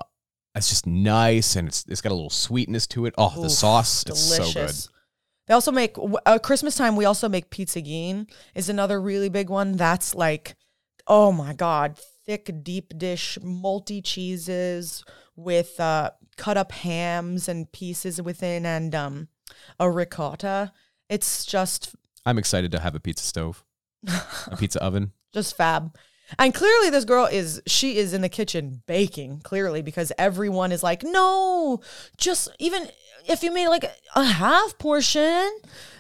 [0.55, 3.13] it's just nice and it's it's got a little sweetness to it.
[3.17, 4.53] Oh, the Oof, sauce it's so good.
[4.53, 4.89] delicious.
[5.45, 5.95] They also make
[6.25, 6.95] uh, Christmas time.
[6.97, 9.77] We also make pizzagine is another really big one.
[9.77, 10.55] That's like,
[11.05, 15.05] oh my god, thick deep dish, multi cheeses
[15.37, 19.27] with uh, cut up hams and pieces within, and um,
[19.79, 20.73] a ricotta.
[21.09, 21.95] It's just
[22.25, 23.63] I'm excited to have a pizza stove,
[24.05, 25.13] a pizza oven.
[25.33, 25.95] just fab.
[26.37, 29.39] And clearly, this girl is she is in the kitchen baking.
[29.43, 31.79] Clearly, because everyone is like, no,
[32.17, 32.87] just even
[33.27, 33.85] if you made like
[34.15, 35.49] a half portion,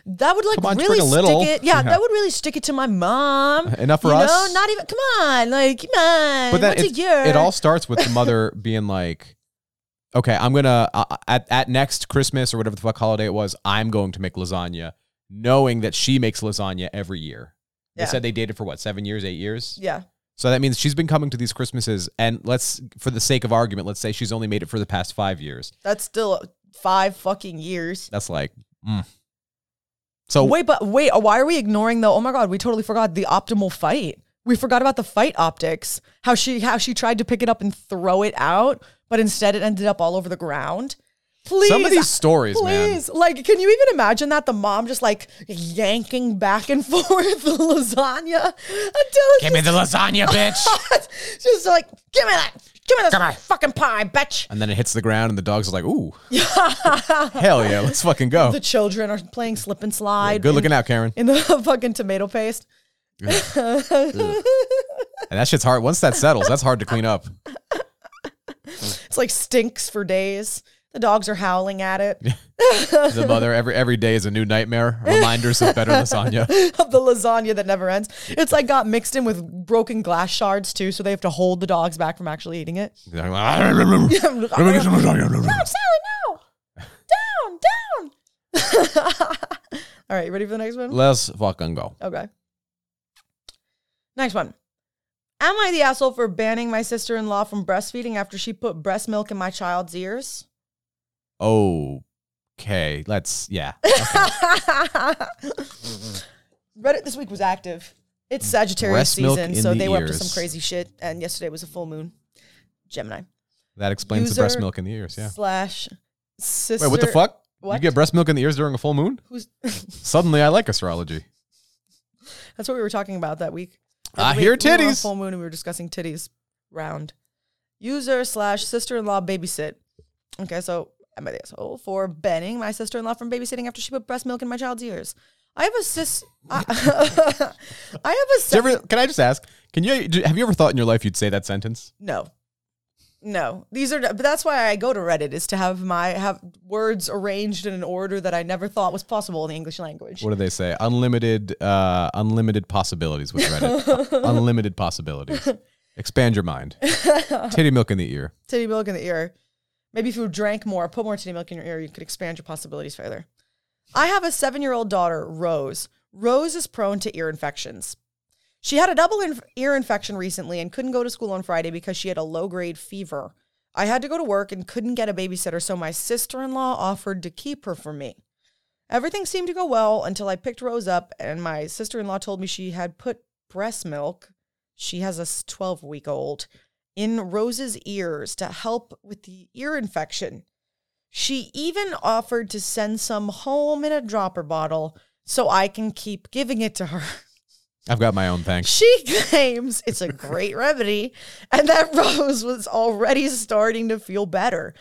[0.05, 1.63] that would like on, really stick it.
[1.63, 1.83] Yeah, Yeah.
[1.83, 3.67] that would really stick it to my mom.
[3.75, 4.29] Enough for you us?
[4.29, 4.85] No, not even.
[4.85, 6.51] Come on, like come on.
[6.59, 6.97] But a it,
[7.29, 9.35] it all starts with the mother being like,
[10.15, 13.55] "Okay, I'm gonna uh, at at next Christmas or whatever the fuck holiday it was,
[13.65, 14.91] I'm going to make lasagna,"
[15.29, 17.53] knowing that she makes lasagna every year.
[17.95, 18.07] They Yeah.
[18.07, 19.77] said they dated for what seven years, eight years.
[19.81, 20.03] Yeah,
[20.37, 23.51] So that means she's been coming to these Christmases, and let's, for the sake of
[23.51, 25.73] argument, let's say she's only made it for the past five years.
[25.83, 26.39] that's still
[26.73, 28.07] five fucking years.
[28.09, 28.51] That's like,
[28.87, 29.03] mm.
[30.29, 32.07] so wait, but wait, why are we ignoring the?
[32.07, 34.19] Oh my god, we totally forgot the optimal fight.
[34.45, 36.01] We forgot about the fight optics.
[36.23, 39.55] How she how she tried to pick it up and throw it out, but instead
[39.55, 40.97] it ended up all over the ground.
[41.47, 42.89] Please, some of these stories, man.
[42.91, 47.07] please, like, can you even imagine that the mom just like yanking back and forth
[47.43, 51.39] the lasagna until it's Give me the lasagna, bitch.
[51.41, 52.51] just, like, give me that,
[52.87, 53.33] give me this Come on.
[53.33, 54.47] fucking pie, bitch.
[54.49, 56.11] and then it hits the ground, and the dogs are like, "Ooh,
[57.39, 60.41] hell yeah, let's fucking go." The children are playing slip and slide.
[60.41, 61.13] Good in- looking out, Karen.
[61.15, 62.65] in the fucking tomato paste.
[63.19, 63.31] And
[65.31, 65.81] that shit's hard.
[65.83, 67.25] Once that settles, that's hard to clean up.
[68.65, 70.61] It's like stinks for days.
[70.93, 72.19] The dogs are howling at it
[72.57, 74.99] The mother every every day is a new nightmare.
[75.05, 76.41] Reminders of better lasagna.
[76.79, 78.09] of the lasagna that never ends.
[78.29, 81.59] It's like got mixed in with broken glass shards too, so they have to hold
[81.59, 82.99] the dogs back from actually eating it.
[83.15, 85.29] Ah, Let me get some ah, lasagna.
[85.29, 86.39] No, Sally, no.
[87.13, 87.59] Down,
[88.01, 89.81] down.
[90.09, 90.91] All right, you ready for the next one?
[90.91, 91.95] Let's fucking go.
[92.01, 92.27] Okay.
[94.15, 94.53] Next one.
[95.39, 98.81] Am I the asshole for banning my sister in law from breastfeeding after she put
[98.81, 100.46] breast milk in my child's ears?
[101.39, 103.73] Okay, let's yeah.
[106.79, 107.93] Reddit this week was active.
[108.29, 110.17] It's Sagittarius Breast milk season, in so the they were up to ears.
[110.19, 110.89] some crazy shit.
[110.99, 112.11] And yesterday was a full moon.
[112.87, 113.21] Gemini.
[113.77, 115.15] That explains the breast User milk in the ears.
[115.17, 115.29] Yeah.
[115.29, 115.87] Slash
[116.39, 116.87] sister.
[116.87, 117.41] Wait, what the fuck?
[117.59, 117.75] What?
[117.75, 119.19] You get breast milk in the ears during a full moon?
[119.29, 121.23] Who's Suddenly, I like astrology.
[122.55, 123.77] That's what we were talking about that week.
[124.15, 125.01] I We- hear we were on titties.
[125.01, 126.29] full moon and we were discussing titties
[126.71, 127.13] round.
[127.79, 129.75] User slash sister in law babysit.
[130.39, 133.81] Okay, so am I the asshole for banning my sister in law from babysitting after
[133.81, 135.15] she put breast milk in my child's ears?
[135.55, 136.23] I have a sis.
[136.49, 136.63] I,
[138.05, 139.43] I have a ever, can I just ask?
[139.73, 141.93] Can you do- have you ever thought in your life you'd say that sentence?
[141.99, 142.27] No.
[143.21, 143.65] No.
[143.71, 147.09] These are but that's why I go to Reddit is to have my have words
[147.09, 150.21] arranged in an order that I never thought was possible in the English language.
[150.23, 150.75] What do they say?
[150.79, 154.23] Unlimited, uh, unlimited possibilities with Reddit.
[154.23, 155.47] unlimited possibilities.
[155.97, 156.77] Expand your mind.
[157.51, 158.33] Titty milk in the ear.
[158.47, 159.33] Titty milk in the ear.
[159.93, 162.37] Maybe if you drank more, put more titty milk in your ear, you could expand
[162.37, 163.25] your possibilities further.
[163.95, 165.89] I have a seven year old daughter, Rose.
[166.11, 167.97] Rose is prone to ear infections.
[168.59, 171.71] She had a double inf- ear infection recently and couldn't go to school on Friday
[171.71, 173.33] because she had a low grade fever.
[173.75, 176.53] I had to go to work and couldn't get a babysitter, so my sister in
[176.53, 178.15] law offered to keep her for me.
[178.89, 182.17] Everything seemed to go well until I picked Rose up, and my sister in law
[182.17, 184.31] told me she had put breast milk,
[184.75, 186.47] she has a 12 week old,
[186.97, 190.43] in Rose's ears to help with the ear infection.
[191.11, 196.31] She even offered to send some home in a dropper bottle so I can keep
[196.31, 197.03] giving it to her.
[197.87, 198.63] I've got my own thing.
[198.65, 201.13] She claims it's a great remedy
[201.51, 204.73] and that Rose was already starting to feel better.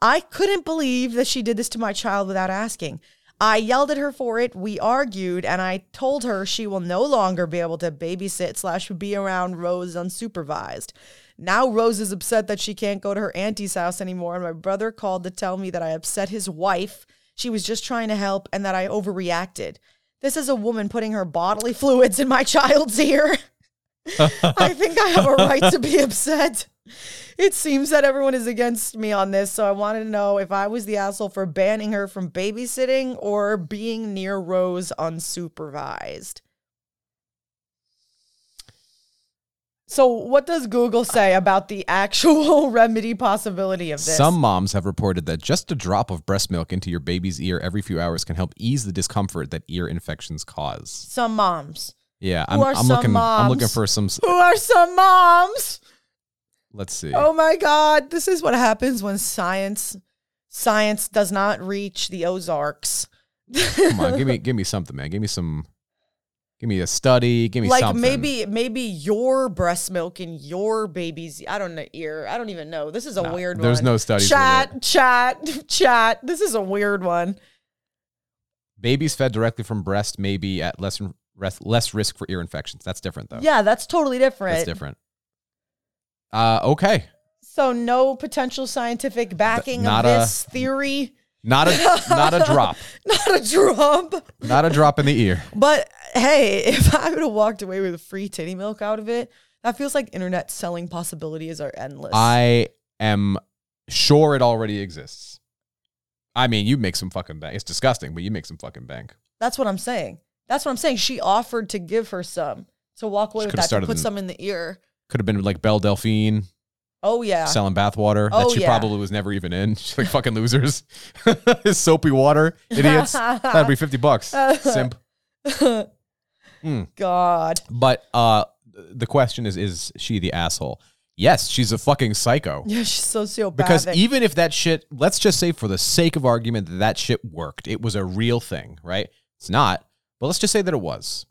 [0.00, 3.00] I couldn't believe that she did this to my child without asking.
[3.40, 4.54] I yelled at her for it.
[4.54, 8.88] We argued, and I told her she will no longer be able to babysit slash
[8.90, 10.92] be around Rose unsupervised.
[11.36, 14.52] Now Rose is upset that she can't go to her auntie's house anymore, and my
[14.52, 17.06] brother called to tell me that I upset his wife.
[17.34, 19.76] She was just trying to help, and that I overreacted.
[20.20, 23.36] This is a woman putting her bodily fluids in my child's ear.
[24.18, 26.66] I think I have a right to be upset.
[27.38, 30.52] It seems that everyone is against me on this, so I wanted to know if
[30.52, 36.42] I was the asshole for banning her from babysitting or being near Rose unsupervised.
[39.94, 44.16] So, what does Google say about the actual remedy possibility of this?
[44.16, 47.60] Some moms have reported that just a drop of breast milk into your baby's ear
[47.60, 50.90] every few hours can help ease the discomfort that ear infections cause.
[50.90, 51.94] some moms.
[52.18, 53.16] Yeah, I'm, are I'm some looking.
[53.16, 54.08] I'm looking for some.
[54.24, 55.80] Who are some moms?
[56.72, 57.12] Let's see.
[57.14, 59.96] Oh my god, this is what happens when science
[60.48, 63.06] science does not reach the Ozarks.
[63.76, 65.10] Come on, give me give me something, man.
[65.10, 65.66] Give me some.
[66.60, 67.48] Give me a study.
[67.48, 68.00] Give me like something.
[68.00, 72.26] maybe maybe your breast milk in your baby's I don't know ear.
[72.28, 72.90] I don't even know.
[72.90, 73.84] This is a No, weird there's one.
[73.86, 74.24] no study.
[74.26, 76.20] Chat, chat, chat.
[76.26, 77.38] This is a weird one.
[78.80, 81.00] babies fed directly from breast may be at less
[81.60, 82.84] less risk for ear infections.
[82.84, 83.40] That's different though.
[83.42, 84.54] Yeah, that's totally different.
[84.56, 84.96] That's different.
[86.32, 87.06] Uh, okay.
[87.42, 91.14] So no potential scientific backing of not a- this theory.
[91.46, 92.76] Not a not a drop.
[93.06, 94.14] Not a drop.
[94.42, 95.42] Not a drop in the ear.
[95.54, 99.08] But hey, if I would have walked away with a free titty milk out of
[99.08, 99.30] it,
[99.62, 102.12] that feels like internet selling possibilities are endless.
[102.14, 102.68] I
[103.00, 103.38] am
[103.88, 105.40] sure it already exists.
[106.36, 107.54] I mean, you make some fucking bank.
[107.54, 109.14] It's disgusting, but you make some fucking bank.
[109.40, 110.18] That's what I'm saying.
[110.48, 110.96] That's what I'm saying.
[110.96, 112.66] She offered to give her some
[112.98, 114.80] to walk away She with could've that to started put in- some in the ear.
[115.08, 116.44] Could have been like Belle Delphine
[117.02, 117.44] Oh yeah.
[117.44, 118.66] selling bathwater Oh, that she yeah.
[118.66, 119.74] probably was never even in.
[119.76, 120.82] She's like fucking losers.
[121.72, 123.12] Soapy water, idiots.
[123.12, 124.34] That'd be fifty bucks.
[124.60, 124.94] Simp.
[126.64, 126.88] Mm.
[126.96, 127.60] God.
[127.70, 130.80] But uh, the question is: Is she the asshole?
[131.16, 132.64] Yes, she's a fucking psycho.
[132.66, 133.56] Yeah, she's sociopathic.
[133.56, 136.98] Because even if that shit, let's just say for the sake of argument that that
[136.98, 139.08] shit worked, it was a real thing, right?
[139.38, 139.84] It's not,
[140.18, 141.26] but let's just say that it was.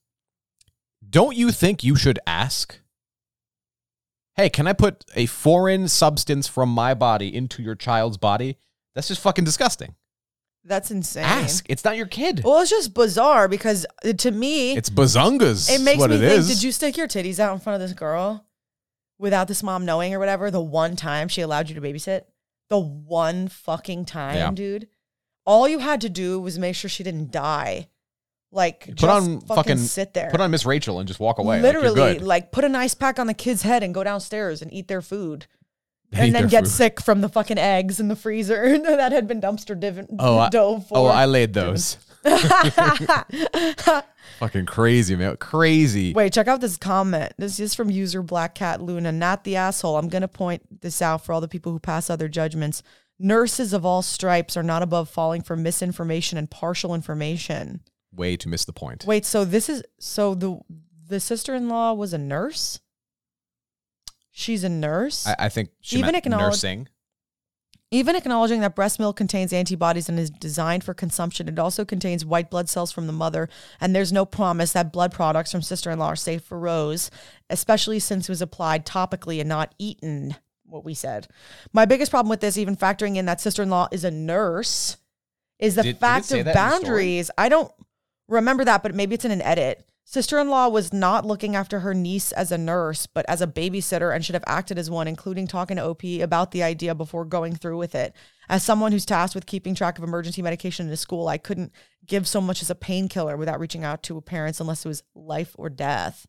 [1.10, 2.80] Don't you think you should ask?
[4.36, 8.58] Hey, can I put a foreign substance from my body into your child's body?
[8.96, 9.96] That's just fucking disgusting.
[10.66, 11.24] That's insane.
[11.26, 11.66] Ask.
[11.70, 12.42] It's not your kid.
[12.44, 15.70] Well, it's just bizarre because uh, to me, It's bazungas.
[15.70, 16.48] it makes what me it think: is.
[16.48, 18.46] Did you stick your titties out in front of this girl
[19.20, 20.50] without this mom knowing or whatever?
[20.52, 22.22] The one time she allowed you to babysit,
[22.70, 24.52] the one fucking time, Yeah.
[24.52, 24.88] dude.
[25.46, 27.90] All you had to do was make sure she didn't die.
[28.52, 30.30] Like put just on fucking, fucking sit there.
[30.30, 31.60] Put on Miss Rachel and just walk away.
[31.60, 32.24] Like, you're Literally, good.
[32.24, 35.02] like put an ice pack on the kid's head and go downstairs and eat their
[35.02, 35.48] food.
[36.16, 36.70] And then get food.
[36.72, 40.88] sick from the fucking eggs in the freezer that had been dumpster div- Oh, dove
[40.88, 40.98] for.
[40.98, 41.98] oh, I laid those.
[44.40, 45.38] Fucking crazy, man.
[45.38, 46.14] Crazy.
[46.14, 47.34] Wait, check out this comment.
[47.38, 49.12] This is from user Black Cat Luna.
[49.12, 49.98] Not the asshole.
[49.98, 52.84] I'm gonna point this out for all the people who pass other judgments.
[53.20, 57.82] Nurses of all stripes are not above falling for misinformation and partial information.
[58.14, 59.06] Way to miss the point.
[59.06, 60.60] Wait, so this is so the
[61.08, 62.80] the sister in law was a nurse?
[64.36, 65.28] She's a nurse?
[65.28, 66.90] I, I think Even nursing.
[67.92, 72.26] Even acknowledging that breast milk contains antibodies and is designed for consumption, it also contains
[72.26, 73.48] white blood cells from the mother,
[73.80, 77.12] and there's no promise that blood products from sister in law are safe for Rose,
[77.52, 81.28] especially since it was applied topically and not eaten, what we said.
[81.72, 84.98] My biggest problem with this, even factoring in that sister in law is a nurse,
[85.60, 87.30] is the Did- did fact say of the boundaries.
[87.38, 87.72] I don't
[88.28, 89.88] remember that, but maybe it's in an edit.
[90.06, 93.48] Sister in law was not looking after her niece as a nurse, but as a
[93.48, 97.24] babysitter and should have acted as one, including talking to OP about the idea before
[97.24, 98.14] going through with it.
[98.50, 101.72] As someone who's tasked with keeping track of emergency medication in a school, I couldn't
[102.06, 105.56] give so much as a painkiller without reaching out to parents unless it was life
[105.58, 106.28] or death.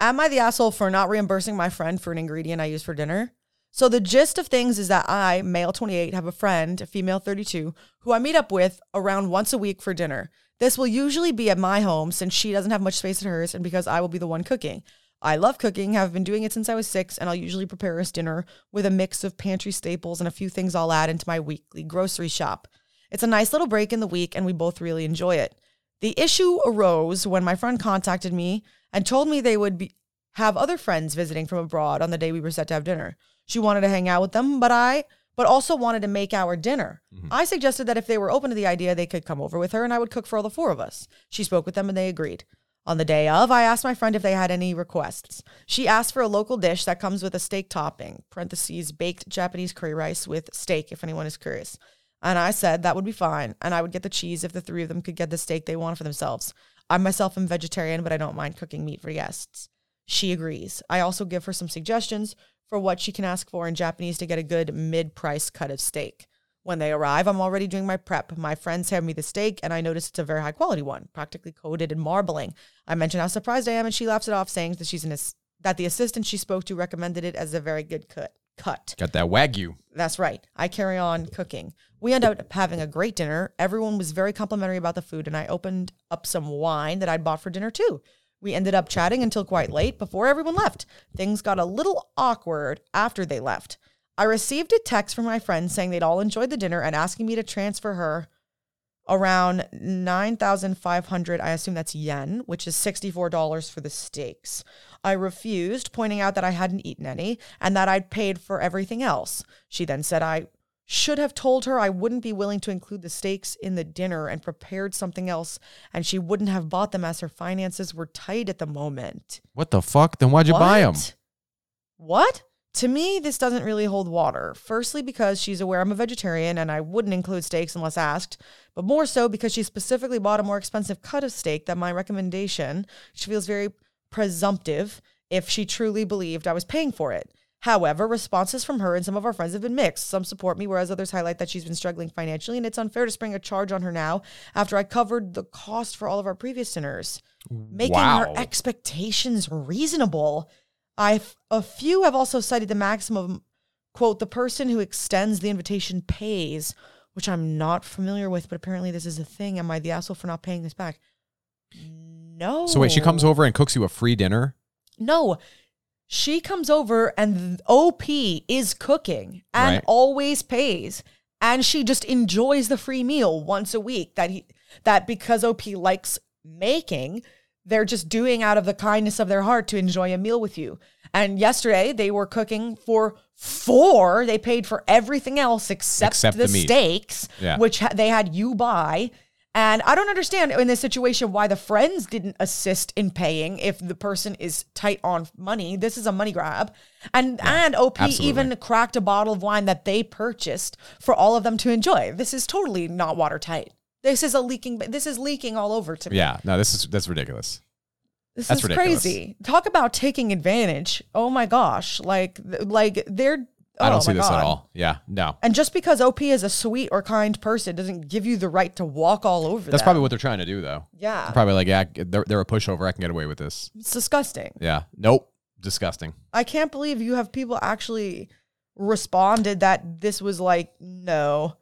[0.00, 2.94] Am I the asshole for not reimbursing my friend for an ingredient I use for
[2.94, 3.32] dinner?
[3.70, 7.18] So the gist of things is that I, male 28, have a friend, a female
[7.18, 10.30] 32, who I meet up with around once a week for dinner.
[10.58, 13.54] This will usually be at my home since she doesn't have much space at hers
[13.54, 14.82] and because I will be the one cooking.
[15.20, 17.98] I love cooking, have been doing it since I was six, and I'll usually prepare
[17.98, 21.24] us dinner with a mix of pantry staples and a few things I'll add into
[21.26, 22.68] my weekly grocery shop.
[23.10, 25.56] It's a nice little break in the week, and we both really enjoy it.
[26.00, 29.92] The issue arose when my friend contacted me and told me they would be,
[30.32, 33.16] have other friends visiting from abroad on the day we were set to have dinner.
[33.44, 35.02] She wanted to hang out with them, but I
[35.38, 37.00] but also wanted to make our dinner.
[37.14, 37.28] Mm-hmm.
[37.30, 39.70] I suggested that if they were open to the idea, they could come over with
[39.70, 41.06] her and I would cook for all the four of us.
[41.30, 42.42] She spoke with them and they agreed.
[42.84, 45.44] On the day of, I asked my friend if they had any requests.
[45.64, 49.72] She asked for a local dish that comes with a steak topping, parentheses, baked Japanese
[49.72, 51.78] curry rice with steak, if anyone is curious.
[52.20, 54.60] And I said that would be fine, and I would get the cheese if the
[54.60, 56.52] three of them could get the steak they want for themselves.
[56.90, 59.68] I myself am vegetarian, but I don't mind cooking meat for guests.
[60.06, 60.82] She agrees.
[60.90, 62.34] I also give her some suggestions
[62.68, 65.70] for what she can ask for in Japanese to get a good mid price cut
[65.70, 66.26] of steak.
[66.62, 68.36] When they arrive, I'm already doing my prep.
[68.36, 71.08] My friends hand me the steak, and I notice it's a very high quality one,
[71.14, 72.54] practically coated in marbling.
[72.86, 75.16] I mention how surprised I am, and she laughs it off, saying that she's an,
[75.62, 78.32] that the assistant she spoke to recommended it as a very good cut.
[78.58, 78.96] Cut.
[78.98, 79.76] Got that wagyu.
[79.94, 80.44] That's right.
[80.56, 81.74] I carry on cooking.
[82.00, 83.54] We end up having a great dinner.
[83.56, 87.22] Everyone was very complimentary about the food, and I opened up some wine that I'd
[87.22, 88.02] bought for dinner too.
[88.40, 90.86] We ended up chatting until quite late before everyone left.
[91.16, 93.78] Things got a little awkward after they left.
[94.16, 97.26] I received a text from my friend saying they'd all enjoyed the dinner and asking
[97.26, 98.28] me to transfer her
[99.08, 104.64] around 9,500, I assume that's yen, which is $64 for the steaks.
[105.02, 109.02] I refused, pointing out that I hadn't eaten any and that I'd paid for everything
[109.02, 109.42] else.
[109.68, 110.48] She then said I
[110.90, 114.26] should have told her I wouldn't be willing to include the steaks in the dinner
[114.26, 115.58] and prepared something else,
[115.92, 119.42] and she wouldn't have bought them as her finances were tight at the moment.
[119.52, 120.18] What the fuck?
[120.18, 120.94] Then why'd you buy them?
[120.94, 121.14] What?
[121.98, 122.42] What?
[122.74, 124.54] To me, this doesn't really hold water.
[124.54, 128.40] Firstly, because she's aware I'm a vegetarian and I wouldn't include steaks unless asked,
[128.74, 131.92] but more so because she specifically bought a more expensive cut of steak than my
[131.92, 132.86] recommendation.
[133.12, 133.68] She feels very
[134.10, 137.30] presumptive if she truly believed I was paying for it.
[137.60, 140.06] However, responses from her and some of our friends have been mixed.
[140.06, 143.10] Some support me, whereas others highlight that she's been struggling financially, and it's unfair to
[143.10, 144.22] spring a charge on her now
[144.54, 147.20] after I covered the cost for all of our previous dinners.
[147.50, 148.18] Making Wow.
[148.20, 150.48] her expectations reasonable.
[150.96, 153.42] I a few have also cited the maximum
[153.92, 156.74] quote the person who extends the invitation pays,
[157.14, 159.58] which I'm not familiar with, but apparently this is a thing.
[159.58, 161.00] Am I the asshole for not paying this back?
[161.76, 162.66] No.
[162.68, 164.54] So wait, she comes over and cooks you a free dinner?
[164.98, 165.38] No.
[166.10, 168.08] She comes over and OP
[168.48, 169.84] is cooking and Right.
[169.86, 171.02] always pays.
[171.40, 174.46] And she just enjoys the free meal once a week that he
[174.84, 177.22] that because OP likes making,
[177.64, 180.58] they're just doing out of the kindness of their heart to enjoy a meal with
[180.58, 180.78] you.
[181.14, 184.26] And yesterday they were cooking for four.
[184.26, 187.56] They paid for everything else except, Except the, the steaks, Yeah.
[187.58, 189.10] which ha- they had you buy.
[189.54, 193.78] And I don't understand in this situation why the friends didn't assist in paying if
[193.78, 195.76] the person is tight on money.
[195.76, 196.72] This is a money grab.
[197.12, 198.28] And and OP absolutely.
[198.28, 202.12] even cracked a bottle of wine that they purchased for all of them to enjoy.
[202.14, 203.72] This is totally not watertight.
[204.02, 206.16] This is a leaking this is leaking all over to me.
[206.16, 206.38] Yeah.
[206.44, 207.60] No, this is that's ridiculous.
[208.36, 209.02] This That's is ridiculous.
[209.02, 209.36] crazy.
[209.42, 211.02] Talk about taking advantage.
[211.12, 211.98] Oh my gosh.
[211.98, 213.48] Like like they're
[213.80, 214.38] I oh don't see this God.
[214.38, 214.70] at all.
[214.74, 214.96] Yeah.
[215.06, 215.36] No.
[215.42, 218.74] And just because OP is a sweet or kind person doesn't give you the right
[218.76, 219.86] to walk all over That's them.
[219.86, 220.86] probably what they're trying to do though.
[220.96, 221.24] Yeah.
[221.24, 222.86] They're probably like, yeah, they're, they're a pushover.
[222.86, 223.70] I can get away with this.
[223.76, 224.52] It's disgusting.
[224.60, 224.84] Yeah.
[224.96, 225.32] Nope.
[225.60, 226.14] Disgusting.
[226.32, 228.28] I can't believe you have people actually
[228.76, 231.56] responded that this was like no.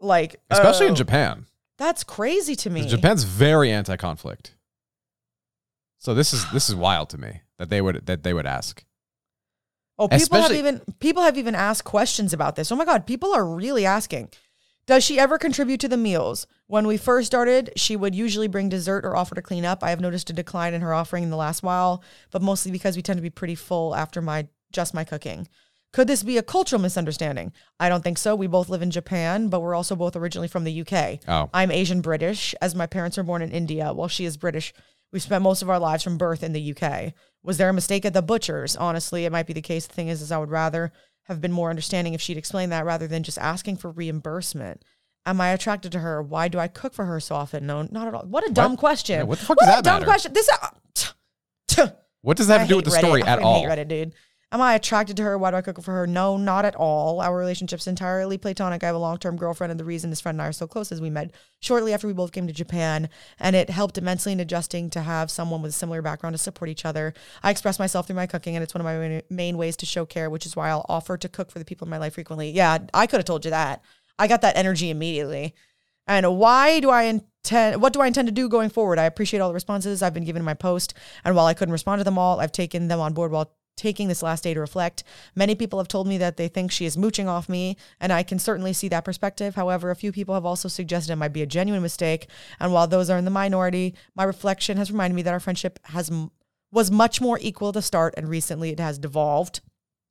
[0.00, 1.46] Like Especially in oh, Japan.
[1.76, 2.86] That's crazy to me.
[2.86, 4.54] Japan's very anti-conflict.
[5.98, 8.84] So this is this is wild to me that they would that they would ask.
[9.98, 12.70] Oh, people have even people have even asked questions about this.
[12.70, 14.30] Oh my god, people are really asking.
[14.86, 16.46] Does she ever contribute to the meals?
[16.66, 19.82] When we first started, she would usually bring dessert or offer to clean up.
[19.82, 22.96] I have noticed a decline in her offering in the last while, but mostly because
[22.96, 25.48] we tend to be pretty full after my just my cooking.
[25.92, 27.52] Could this be a cultural misunderstanding?
[27.80, 28.36] I don't think so.
[28.36, 31.20] We both live in Japan, but we're also both originally from the UK.
[31.26, 31.48] Oh.
[31.52, 34.74] I'm Asian British, as my parents were born in India, while she is British.
[35.12, 37.14] We spent most of our lives from birth in the UK.
[37.42, 38.76] Was there a mistake at the butcher's?
[38.76, 39.86] Honestly, it might be the case.
[39.86, 40.92] The thing is, is I would rather
[41.24, 44.82] have been more understanding if she'd explained that rather than just asking for reimbursement.
[45.26, 46.22] Am I attracted to her?
[46.22, 47.66] Why do I cook for her so often?
[47.66, 48.22] No, not at all.
[48.22, 49.18] What a dumb question.
[49.18, 50.06] Yeah, what the fuck what does a that dumb matter?
[50.06, 50.32] question.
[50.32, 50.48] This.
[50.50, 51.08] Uh, t-
[51.68, 51.82] t-
[52.22, 52.98] What does that have to do with the Reddit.
[52.98, 53.64] story at all?
[53.64, 54.12] Reddit, dude.
[54.50, 55.36] Am I attracted to her?
[55.36, 56.06] Why do I cook for her?
[56.06, 57.20] No, not at all.
[57.20, 58.82] Our relationship's entirely platonic.
[58.82, 60.66] I have a long term girlfriend, and the reason this friend and I are so
[60.66, 64.32] close is we met shortly after we both came to Japan, and it helped immensely
[64.32, 67.12] in adjusting to have someone with a similar background to support each other.
[67.42, 70.06] I express myself through my cooking, and it's one of my main- ways to show
[70.06, 72.50] care, which is why I'll offer to cook for the people in my life frequently.
[72.50, 73.82] Yeah, I could have told you that.
[74.18, 75.54] I got that energy immediately.
[76.06, 77.82] And why do I intend?
[77.82, 78.98] What do I intend to do going forward?
[78.98, 81.72] I appreciate all the responses I've been given in my post, and while I couldn't
[81.72, 84.60] respond to them all, I've taken them on board while taking this last day to
[84.60, 85.04] reflect.
[85.34, 88.22] Many people have told me that they think she is mooching off me, and I
[88.22, 89.54] can certainly see that perspective.
[89.54, 92.28] However, a few people have also suggested it might be a genuine mistake,
[92.60, 95.78] and while those are in the minority, my reflection has reminded me that our friendship
[95.84, 96.10] has
[96.70, 99.60] was much more equal to start, and recently it has devolved.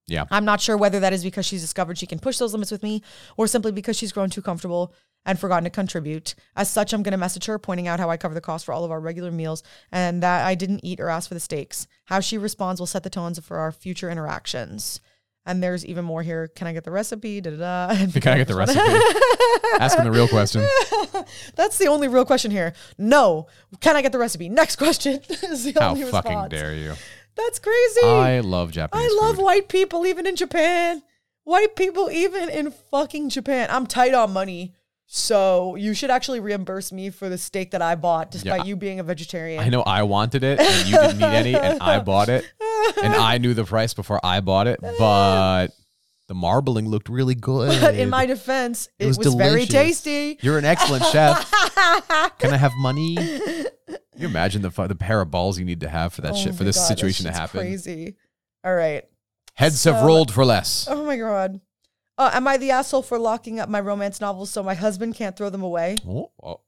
[0.07, 0.23] Yeah.
[0.31, 2.81] I'm not sure whether that is because she's discovered she can push those limits with
[2.81, 3.03] me
[3.35, 4.93] or simply because she's grown too comfortable
[5.27, 6.33] and forgotten to contribute.
[6.55, 8.71] As such, I'm going to message her pointing out how I cover the cost for
[8.73, 9.61] all of our regular meals
[9.91, 11.85] and that I didn't eat or ask for the steaks.
[12.05, 15.01] How she responds will set the tones for our future interactions.
[15.45, 16.47] And there's even more here.
[16.47, 17.39] Can I get the recipe?
[17.41, 17.95] Da, da, da.
[18.19, 18.79] Can I get the recipe?
[19.79, 20.65] Ask him the real question.
[21.55, 22.73] That's the only real question here.
[22.97, 23.47] No.
[23.81, 24.49] Can I get the recipe?
[24.49, 25.21] Next question.
[25.29, 26.51] is the How only fucking response.
[26.51, 26.93] dare you?
[27.35, 28.01] That's crazy.
[28.03, 29.43] I love Japanese I love food.
[29.43, 31.03] white people, even in Japan.
[31.43, 33.69] White people, even in fucking Japan.
[33.71, 34.73] I'm tight on money.
[35.09, 38.65] So you should actually reimburse me for the steak that I bought, despite Yeah.
[38.65, 39.63] you being a vegetarian.
[39.63, 42.43] I know I wanted it and you didn't need any, and I bought it,
[43.01, 45.67] and I knew the price before I bought it, but
[46.27, 47.79] the marbling looked really good.
[47.81, 50.01] But in my defense, it, was was, very delicious.
[50.03, 50.39] tasty.
[50.41, 51.49] You're an excellent chef.
[52.39, 53.15] Can I have money?
[54.17, 56.35] You imagine the fu- the pair of balls you need to have for that Oh
[56.35, 57.61] shit for this situation to happen.
[57.61, 58.15] Crazy.
[58.65, 59.05] All right.
[59.53, 60.85] Heads have So- rolled for less.
[60.89, 61.61] Oh my god.
[62.17, 65.35] Uh, am I the asshole for locking up my romance novels so my husband can't
[65.37, 65.97] throw them away?
[66.07, 66.61] Oh, oh.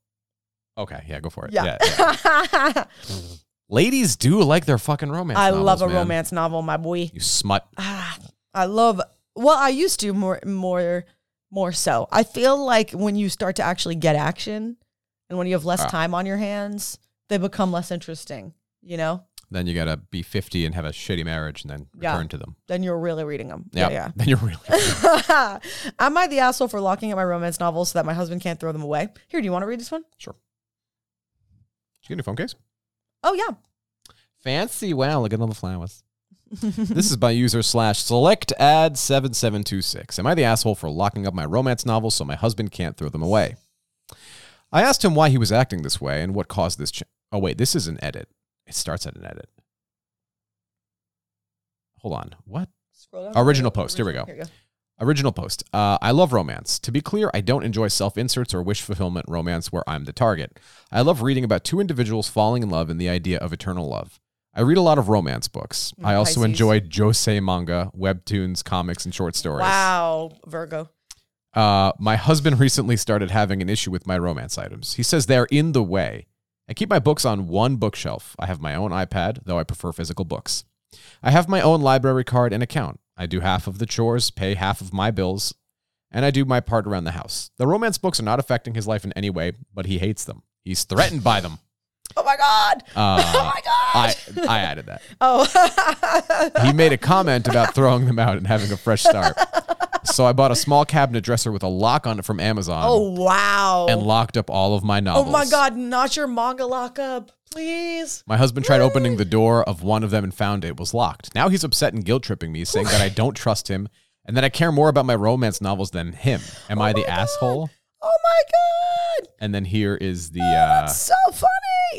[0.78, 1.54] Okay, yeah, go for it.
[1.54, 1.78] Yeah.
[1.98, 2.84] yeah.
[3.70, 5.38] Ladies do like their fucking romance.
[5.40, 5.96] I love a man.
[5.96, 7.10] romance novel, my boy.
[7.14, 7.68] You smut.
[7.78, 8.18] Ah,
[8.54, 9.02] I love.
[9.36, 11.06] Well, I used to more, more,
[11.52, 12.08] more so.
[12.12, 14.78] I feel like when you start to actually get action,
[15.30, 15.88] and when you have less Ah.
[15.88, 16.98] time on your hands,
[17.30, 18.54] they become less interesting.
[18.82, 22.12] You know, Then you gotta be 50 and have a shitty marriage and then Yeah.
[22.14, 22.56] return to them.
[22.68, 23.66] then you're really reading them.
[23.74, 23.92] Yep.
[23.92, 24.58] Yeah, Then you're really.
[25.28, 25.60] yeah.
[26.00, 28.60] Am I the asshole for locking up my romance novels so that my husband can't
[28.60, 29.10] throw them away?
[29.28, 30.04] Here, do you want to read this one?
[30.18, 30.36] sure.
[32.02, 32.56] Did you get a new phone case?
[33.24, 33.56] Oh yeah.
[34.44, 34.94] Fancy.
[34.94, 36.04] Wow, look at all the flowers.
[36.52, 40.18] this is by user slash select ad 7726.
[40.20, 43.10] Am I the asshole for locking up my romance novels so my husband can't throw
[43.10, 43.56] them away?
[44.72, 46.92] I asked him why he was acting this way and what caused this.
[46.92, 48.30] Ch- oh, wait, this is an edit.
[48.70, 49.50] It starts at an edit.
[52.00, 52.36] Hold on.
[52.46, 52.70] What?
[52.94, 53.44] Scroll down.
[53.46, 53.98] Original post.
[53.98, 54.26] Here we go.
[54.26, 54.44] Here go.
[55.02, 55.64] Original post.
[55.74, 56.78] Uh, I love romance.
[56.80, 60.14] To be clear, I don't enjoy self inserts or wish fulfillment romance where I'm the
[60.14, 60.60] target.
[60.92, 64.20] I love reading about two individuals falling in love and the idea of eternal love.
[64.54, 65.94] I read a lot of romance books.
[66.04, 66.44] I Mm, also Pisces.
[66.44, 69.62] enjoy josei manga, webtoons, comics, and short stories.
[69.62, 70.90] Wow, Virgo.
[71.54, 74.96] Uh, my husband recently started having an issue with my romance items.
[74.96, 76.28] He says they're in the way.
[76.70, 78.36] I keep my books on one bookshelf.
[78.38, 80.66] I have my own iPad, though I prefer physical books.
[81.24, 83.00] I have my own library card and account.
[83.18, 85.54] I do half of the chores, pay half of my bills,
[86.12, 87.50] and I do my part around the house.
[87.58, 90.44] The romance books are not affecting his life in any way, but he hates them.
[90.64, 91.58] He's threatened by them.
[92.18, 92.84] Oh my god.
[92.96, 94.48] Uh, oh my god.
[94.48, 95.02] I, I added that.
[95.22, 96.62] oh.
[96.66, 99.38] He made a comment about throwing them out and having a fresh start.
[100.06, 102.84] So I bought a small cabinet dresser with a lock on it from Amazon.
[102.86, 103.86] oh wow.
[103.90, 105.28] and locked up all of my novels.
[105.28, 108.24] oh my god, not your manga lockup, please.
[108.26, 111.36] My husband tried opening the door of one of them and found it was locked.
[111.36, 113.88] Now he's upset and guilt tripping me, saying that I don't trust him
[114.26, 116.42] and that I care more about my romance novels than him.
[116.70, 117.70] Am I the asshole?
[118.02, 119.34] Oh my god.
[119.40, 121.50] And then here is the uh So funny.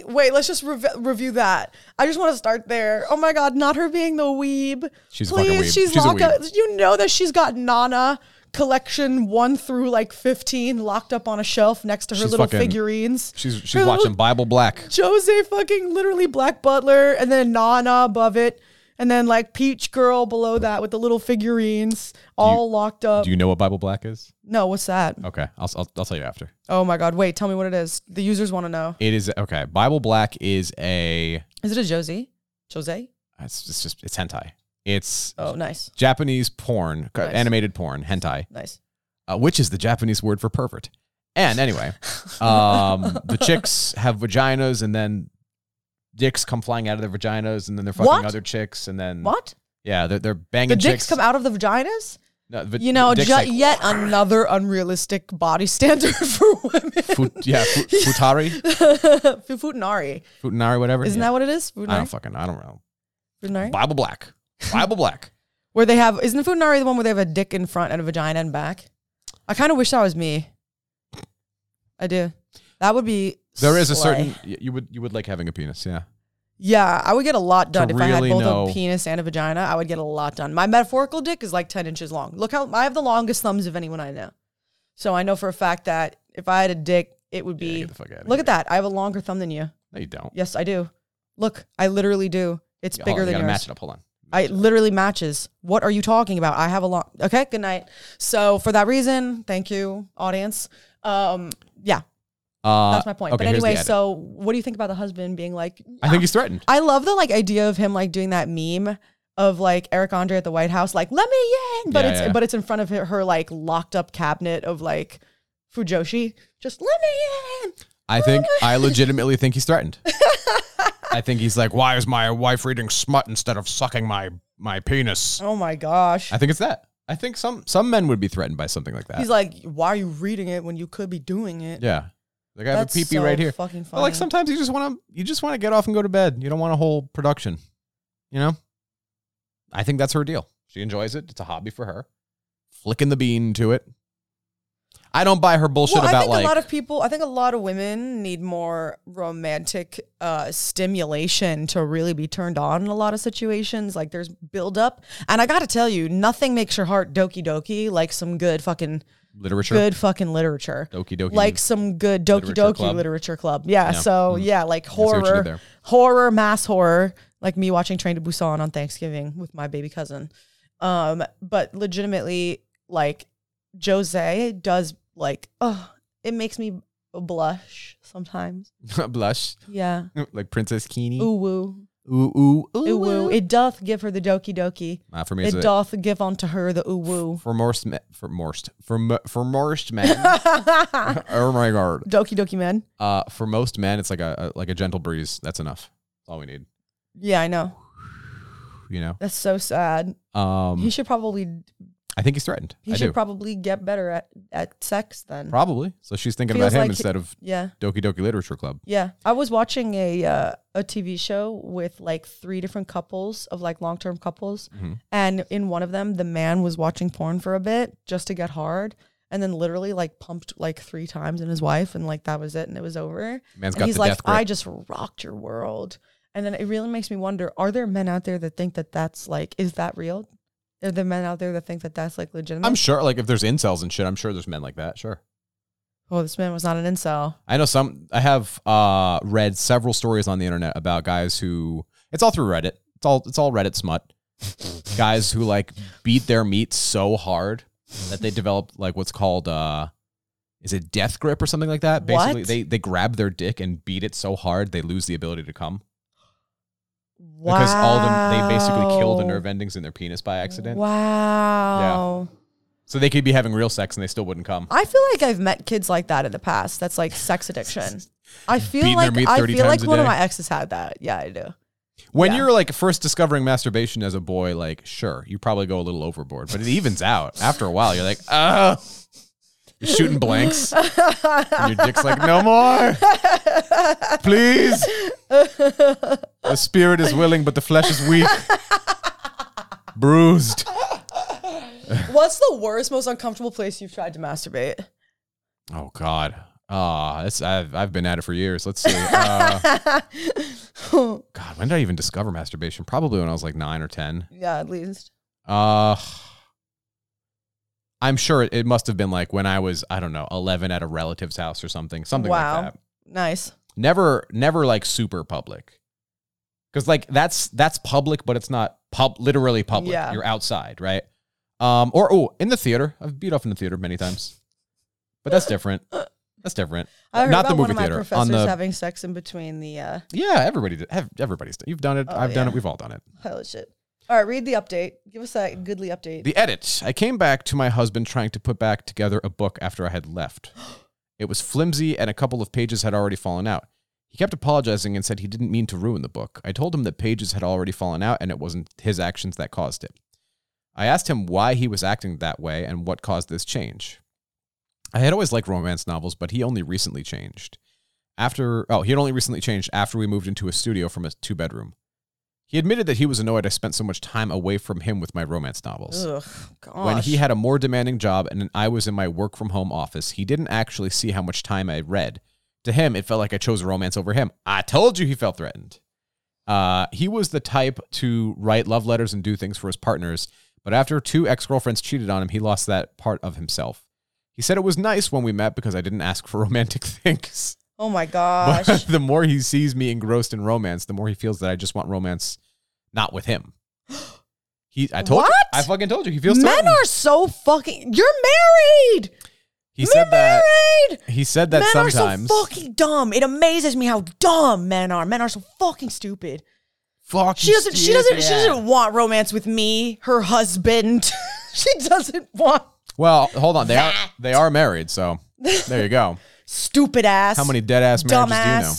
[0.07, 1.74] Wait, let's just rev- review that.
[1.99, 3.05] I just want to start there.
[3.11, 4.88] Oh my god, not her being the weeb.
[5.11, 5.64] She's Please, weeb.
[5.64, 6.41] she's, She's locked up.
[6.55, 8.18] You know that she's got Nana
[8.53, 12.47] collection one through like fifteen locked up on a shelf next to her She's little
[12.47, 13.32] fucking- figurines.
[13.36, 14.76] she's she's watching Bible Black.
[14.88, 18.61] Josei fucking literally Black Butler and then Nana above it.
[19.01, 23.24] And then like Peach Girl below that with the little figurines all locked up.
[23.24, 24.32] Do you know what Bible Black is?
[24.44, 25.16] no, what's that?
[25.24, 26.51] Okay, I'll, I'll I'll tell you after.
[26.68, 28.03] Oh my god, wait, tell me what it is.
[28.09, 28.94] The users want to know.
[29.01, 29.64] It is okay.
[29.64, 32.30] Bible Black is a Is it a Josie?
[32.74, 33.09] Jose?
[33.40, 34.51] it's, it's just it's hentai.
[34.84, 35.90] It's Oh, nice.
[35.96, 37.32] Japanese porn, Nice.
[37.34, 38.46] animated porn, hentai.
[38.51, 38.80] Nice.
[39.28, 40.90] uh, which is the Japanese word for pervert.
[41.36, 41.92] And anyway,
[42.40, 45.30] um, the chicks have vaginas, and then
[46.14, 48.24] dicks come flying out of their vaginas, and then they're fucking What?
[48.24, 49.54] other chicks, and then What?
[49.84, 51.06] yeah, they're they're banging The dicks chicks.
[51.08, 52.18] come out of the vaginas?
[52.52, 56.90] No, the- You know, the dicks ju- like yet another unrealistic body standard for women.
[56.90, 58.50] fut- yeah, fu- futari,
[59.46, 60.22] Futanari.
[60.42, 61.04] futanari, whatever.
[61.04, 61.72] Isn't that what it is?
[61.76, 62.08] I don't Futanari?
[62.08, 62.80] fucking I don't know.
[63.42, 63.70] Futanari?
[63.70, 64.32] Bible Black,
[64.72, 65.30] Bible Black.
[65.72, 68.00] Where they have, isn't Futanari the one where they have a dick in front and
[68.00, 68.86] a vagina in back?
[69.46, 70.48] I kind of wish that was me.
[72.00, 72.32] I do.
[72.80, 73.36] That would be.
[73.60, 74.02] There is a slay.
[74.32, 76.02] certain y- you would you would like having a penis, yeah.
[76.62, 79.06] Yeah, I would get a lot done if I had really both know- a penis
[79.06, 79.60] and a vagina.
[79.60, 80.52] I would get a lot done.
[80.52, 82.32] My metaphorical dick is like ten inches long.
[82.34, 84.30] Look how I have the longest thumbs of anyone I know.
[84.96, 87.68] So I know for a fact that if I had a dick, it would Yeah,
[87.68, 87.78] be.
[87.80, 88.70] get the fuck look at that!
[88.70, 89.70] I have a longer thumb than you.
[89.92, 90.30] No, you don't.
[90.34, 90.88] Yes, I do.
[91.36, 92.60] Look, I literally do.
[92.82, 93.60] It's Yeah, hold bigger on, you than gotta yours.
[93.60, 93.78] match it up.
[93.78, 94.00] Hold on.
[94.32, 95.48] I it literally matches.
[95.62, 96.56] What are you talking about?
[96.56, 97.10] I have a long.
[97.20, 97.88] Okay, good night.
[98.18, 100.68] So for that reason, thank you, audience.
[101.02, 101.50] Um,
[101.82, 102.02] yeah,
[102.62, 103.32] Uh, that's my point.
[103.34, 105.80] okay, but anyway, so what do you think about the husband being like?
[106.02, 106.62] I think he's threatened.
[106.68, 108.98] I love the like idea of him like doing that meme
[109.38, 111.36] of like Eric Andre at the White House, like "Let me
[111.86, 112.32] in," but Yeah, it's yeah.
[112.32, 115.20] but it's in front of her, her like locked up cabinet of like
[115.74, 116.34] Fujoshi.
[116.61, 117.08] Just let me
[117.68, 117.72] in.
[118.08, 119.98] I think I legitimately think he's threatened.
[121.12, 124.80] I think he's like, why is my wife reading smut instead of sucking my my
[124.80, 125.40] penis?
[125.42, 126.32] Oh my gosh.
[126.32, 126.84] I think it's that.
[127.08, 129.18] I think some some men would be threatened by something like that.
[129.18, 131.82] He's like, why are you reading it when you could be doing it?
[131.82, 132.06] yeah,
[132.57, 133.53] like I have That's a peepee so right here.
[133.53, 133.98] Fucking funny.
[133.98, 136.03] But like sometimes you just want to you just want to get off and go
[136.03, 136.42] to bed.
[136.42, 137.59] You don't want a whole production.
[138.30, 138.57] You know.
[139.72, 140.48] I think that's her deal.
[140.66, 141.30] She enjoys it.
[141.30, 142.07] It's a hobby for her.
[142.70, 143.86] Flicking the bean to it.
[145.12, 147.03] I don't buy her bullshit Well, I about think like a lot of people.
[147.03, 152.59] I think a lot of women need more romantic uh, stimulation to really be turned
[152.59, 153.96] on in a lot of situations.
[153.96, 157.44] Like there's build up, and I got to tell you, nothing makes your heart doki
[157.44, 159.03] doki like some good fucking
[159.38, 159.74] literature.
[159.74, 160.88] good fucking literature.
[160.92, 161.32] Doki doki.
[161.32, 162.96] Like some good Doki Literature Doki club.
[162.96, 163.64] literature club.
[163.66, 163.92] Yeah.
[163.92, 165.60] So yeah, like see what you did horror, there.
[165.82, 170.30] horror, mass horror, like me watching Train to Busan on Thanksgiving with my baby cousin.
[170.80, 173.26] Um, but legitimately, like
[173.78, 175.90] Josei does like, oh,
[176.24, 176.80] it makes me
[177.12, 178.72] blush sometimes.
[179.08, 180.04] blush Yeah.
[180.32, 181.20] like Princess Keeny.
[181.20, 181.86] Ooh woo.
[182.09, 182.88] Ooh ooh ooh.
[182.88, 183.30] Ooh woo.
[183.30, 185.01] It doth give her the doki doki.
[185.12, 187.36] Uh, for me, it's It a, doth give unto her the ooh woo.
[187.38, 190.09] for most me- for most for mo- for most men.
[191.30, 192.03] oh my god.
[192.09, 192.82] Doki doki man.
[192.98, 195.40] Uh, for most men, it's like a, a like a gentle breeze.
[195.42, 195.90] That's enough.
[196.20, 196.66] That's all we need.
[197.18, 197.74] Yeah, I know.
[198.88, 199.16] You know.
[199.20, 200.14] That's so sad.
[200.34, 201.62] Um, he should probably
[202.16, 202.74] I think he's threatened.
[202.82, 203.12] he I should do.
[203.12, 205.48] probably get better at, at sex then.
[205.50, 205.92] Probably.
[206.02, 207.68] So she's thinking Feels about him like instead of Yeah.
[207.80, 208.80] Doki Doki Literature Club.
[208.84, 209.11] Yeah.
[209.24, 213.80] I was watching a uh, a TV show with like three different couples of like
[213.80, 214.98] long-term couples Mhm.
[215.12, 218.34] and in one of them the man was watching porn for a bit just to
[218.34, 218.94] get hard
[219.30, 222.54] and then literally like pumped like 3 times in his wife and like that was
[222.56, 223.40] it and it was over.
[223.56, 224.36] Man's and got he's the like death grip.
[224.36, 225.98] I just rocked your world.
[226.34, 228.92] And then it really makes me wonder are there men out there that think that
[228.92, 230.28] that's like is that real?
[230.82, 232.66] Are there men out there that think that that's like legitimate?
[232.66, 234.96] I'm sure, like, if there's incels and shit, I'm sure there's men like that.
[234.98, 235.20] Sure.
[236.10, 237.34] oh, this man was not an incel.
[237.46, 238.06] I know some.
[238.12, 241.84] I have uh, read several stories on the internet about guys who.
[242.12, 242.72] It's all through Reddit.
[242.96, 243.22] It's all.
[243.26, 244.12] It's all Reddit smut.
[244.96, 245.72] guys who like
[246.02, 247.64] beat their meat so hard
[248.08, 249.46] that they develop like what's called.
[249.48, 249.88] uh
[250.62, 252.06] Is it death grip or something like that?
[252.06, 252.48] Basically, What?
[252.48, 255.52] they they grab their dick and beat it so hard they lose the ability to
[255.52, 255.82] come
[257.20, 257.54] Wow.
[257.58, 260.76] because all of them they basically kill the nerve endings in their penis by accident.
[260.76, 262.28] Wow.
[262.30, 262.36] Yeah.
[262.86, 264.66] So they could be having real sex and they still wouldn't come.
[264.70, 266.80] I feel like I've met kids like that in the past.
[266.80, 268.00] That's like sex addiction.
[268.48, 270.98] I feel Beating like I feel like one of my exes had that.
[271.00, 271.54] Yeah, I do.
[272.12, 272.38] When Yeah.
[272.38, 276.02] you're like first discovering masturbation as a boy, like sure, you probably go a little
[276.02, 277.94] overboard, but it evens out after a while.
[277.94, 278.76] You're like, ah,
[279.80, 282.94] you're shooting blanks, and your dick's like, no more,
[284.22, 284.80] please.
[285.28, 288.28] The spirit is willing, but the flesh is weak,
[289.96, 290.68] bruised.
[292.12, 294.84] What's the worst, most uncomfortable place you've tried to masturbate?
[295.72, 296.34] Oh God,
[296.68, 298.66] ah, it's I've I've been at it for years.
[298.66, 298.92] Let's see.
[298.94, 300.00] Uh,
[300.92, 302.84] God, when did I even discover masturbation?
[302.84, 304.26] Probably when I was like nine or ten.
[304.30, 305.10] yeah, at least.
[305.46, 305.96] Uh
[308.03, 310.70] I'm sure it, it must have been like when I was, I don't know, 11
[310.70, 312.62] at a relative's house or something, something Wow.
[312.62, 312.80] like that.
[313.07, 313.53] Nice.
[313.76, 315.78] Never never like super public.
[316.72, 319.92] Cuz like that's that's public but it's not pub literally public.
[319.92, 320.12] Yeah.
[320.12, 321.03] You're outside, right?
[321.61, 322.94] Um or oh, in the theater.
[323.01, 324.40] I've beat off in the theater many times.
[325.24, 325.82] But that's different.
[326.42, 326.88] That's different.
[327.12, 327.94] I heard not about the movie one of my theater.
[327.96, 330.90] professors On the having sex in between the uh, Yeah, everybody did.
[330.90, 331.64] Have, everybody's done.
[331.68, 332.07] You've done it.
[332.09, 332.55] Oh, I've done it.
[332.55, 333.03] We've all done it.
[333.24, 333.70] of shit.
[334.11, 334.94] All right, read the update.
[335.12, 336.24] Give us that goodly update.
[336.24, 336.82] The edit.
[336.84, 339.90] I came back to my husband trying to put back together a book after I
[339.90, 340.50] had left.
[341.20, 343.68] It was flimsy and a couple of pages had already fallen out.
[344.08, 346.40] He kept apologizing and said he didn't mean to ruin the book.
[346.44, 349.52] I told him that pages had already fallen out and it wasn't his actions that
[349.52, 349.94] caused it.
[350.74, 354.00] I asked him why he was acting that way and what caused this change.
[354.92, 357.58] I had always liked romance novels, but he only recently changed.
[358.18, 361.11] After oh, he had only recently changed after we moved into a studio from a
[361.11, 361.74] two bedroom.
[362.51, 365.14] He admitted that he was annoyed I spent so much time away from him with
[365.14, 366.05] my romance novels.
[366.05, 366.24] Ugh,
[366.61, 366.84] gosh.
[366.84, 369.70] When he had a more demanding job and I was in my work from home
[369.70, 372.20] office, he didn't actually see how much time I read.
[372.64, 374.32] To him, it felt like I chose romance over him.
[374.44, 375.78] I told you he felt threatened.
[376.48, 380.26] Uh, he was the type to write love letters and do things for his partners,
[380.64, 383.86] but after two ex girlfriends cheated on him, he lost that part of himself.
[384.34, 387.57] He said it was nice when we met because I didn't ask for romantic things.
[387.80, 388.66] Oh my gosh.
[388.66, 391.56] But the more he sees me engrossed in romance, the more he feels that I
[391.56, 392.38] just want romance
[392.92, 393.54] not with him.
[394.72, 396.68] He, I told you, I fucking told you, he feels Men threatened.
[396.68, 397.92] are so fucking.
[397.92, 399.10] You're married.
[399.72, 400.44] He said that.
[400.88, 401.00] married.
[401.08, 402.26] He said that men sometimes.
[402.26, 403.12] are so fucking dumb.
[403.12, 405.04] It amazes me how dumb men are.
[405.04, 406.44] Men are so fucking stupid.
[407.02, 407.38] Fuck.
[407.38, 407.76] She doesn't.
[407.76, 408.22] She doesn't.
[408.22, 411.10] She doesn't want romance with me, her husband.
[411.52, 412.62] she doesn't want
[412.96, 413.66] Well, hold on.
[413.66, 415.18] They are they are married, so
[415.66, 416.16] there you go.
[416.51, 417.36] Stupid ass.
[417.36, 418.72] How many dead ass marriages do you know?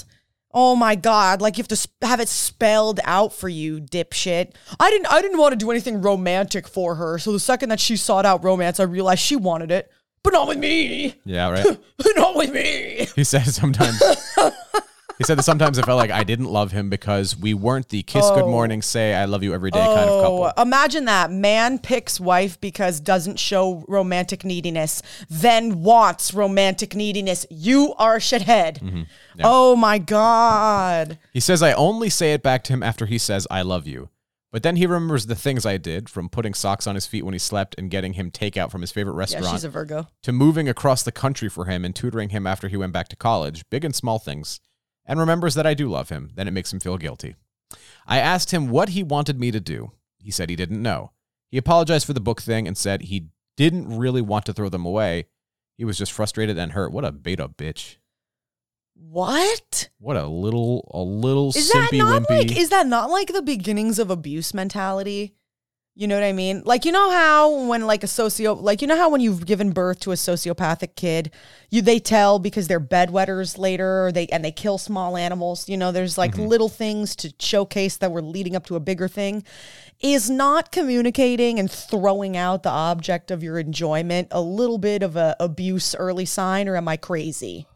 [0.53, 1.41] Oh my god!
[1.41, 4.53] Like you have to sp- have it spelled out for you, dipshit.
[4.79, 5.07] I didn't.
[5.07, 7.17] I didn't want to do anything romantic for her.
[7.19, 9.89] So the second that she sought out romance, I realized she wanted it,
[10.23, 11.15] but not with me.
[11.23, 11.65] Yeah, right.
[12.17, 13.07] not with me.
[13.15, 14.01] He said sometimes.
[15.21, 18.01] He said that sometimes it felt like I didn't love him because we weren't the
[18.01, 18.49] kiss good Oh.
[18.49, 20.51] morning, say I love you every day kind of couple.
[20.57, 21.29] Oh, imagine that.
[21.31, 27.45] Man picks wife because doesn't show romantic neediness, then wants romantic neediness.
[27.51, 28.79] You are a shithead.
[28.79, 29.01] Mm-hmm.
[29.43, 31.19] Oh my God.
[31.31, 34.09] He says I only say it back to him after he says I love you.
[34.51, 37.33] But then he remembers the things I did, from putting socks on his feet when
[37.33, 39.45] he slept and getting him takeout from his favorite restaurant.
[39.45, 40.07] Yeah, she's a Virgo.
[40.23, 43.15] to moving across the country for him and tutoring him after he went back to
[43.15, 44.59] college, big and small things,
[45.05, 46.31] and remembers that I do love him.
[46.35, 47.35] Then it makes him feel guilty.
[48.05, 49.91] I asked him what he wanted me to do.
[50.19, 51.11] He said he didn't know.
[51.49, 53.27] He apologized for the book thing and said he
[53.57, 55.25] didn't really want to throw them away.
[55.77, 56.91] He was just frustrated and hurt.
[56.91, 57.97] What a beta bitch.
[58.93, 59.89] What?
[59.99, 62.29] What a little, a little Is that not wimpy.
[62.29, 65.33] like is that not like the beginnings of abuse mentality?
[65.93, 66.63] You know what I mean?
[66.65, 69.71] Like you know how when like a socio like you know how when you've given
[69.71, 71.31] birth to a sociopathic kid,
[71.69, 75.67] you they tell because they're bedwetters later or they and they kill small animals.
[75.67, 76.47] You know, there's like mm-hmm.
[76.47, 79.43] little things to showcase that we're leading up to a bigger thing.
[79.99, 85.17] Is not communicating and throwing out the object of your enjoyment a little bit of
[85.17, 87.67] a abuse early sign, or am I crazy?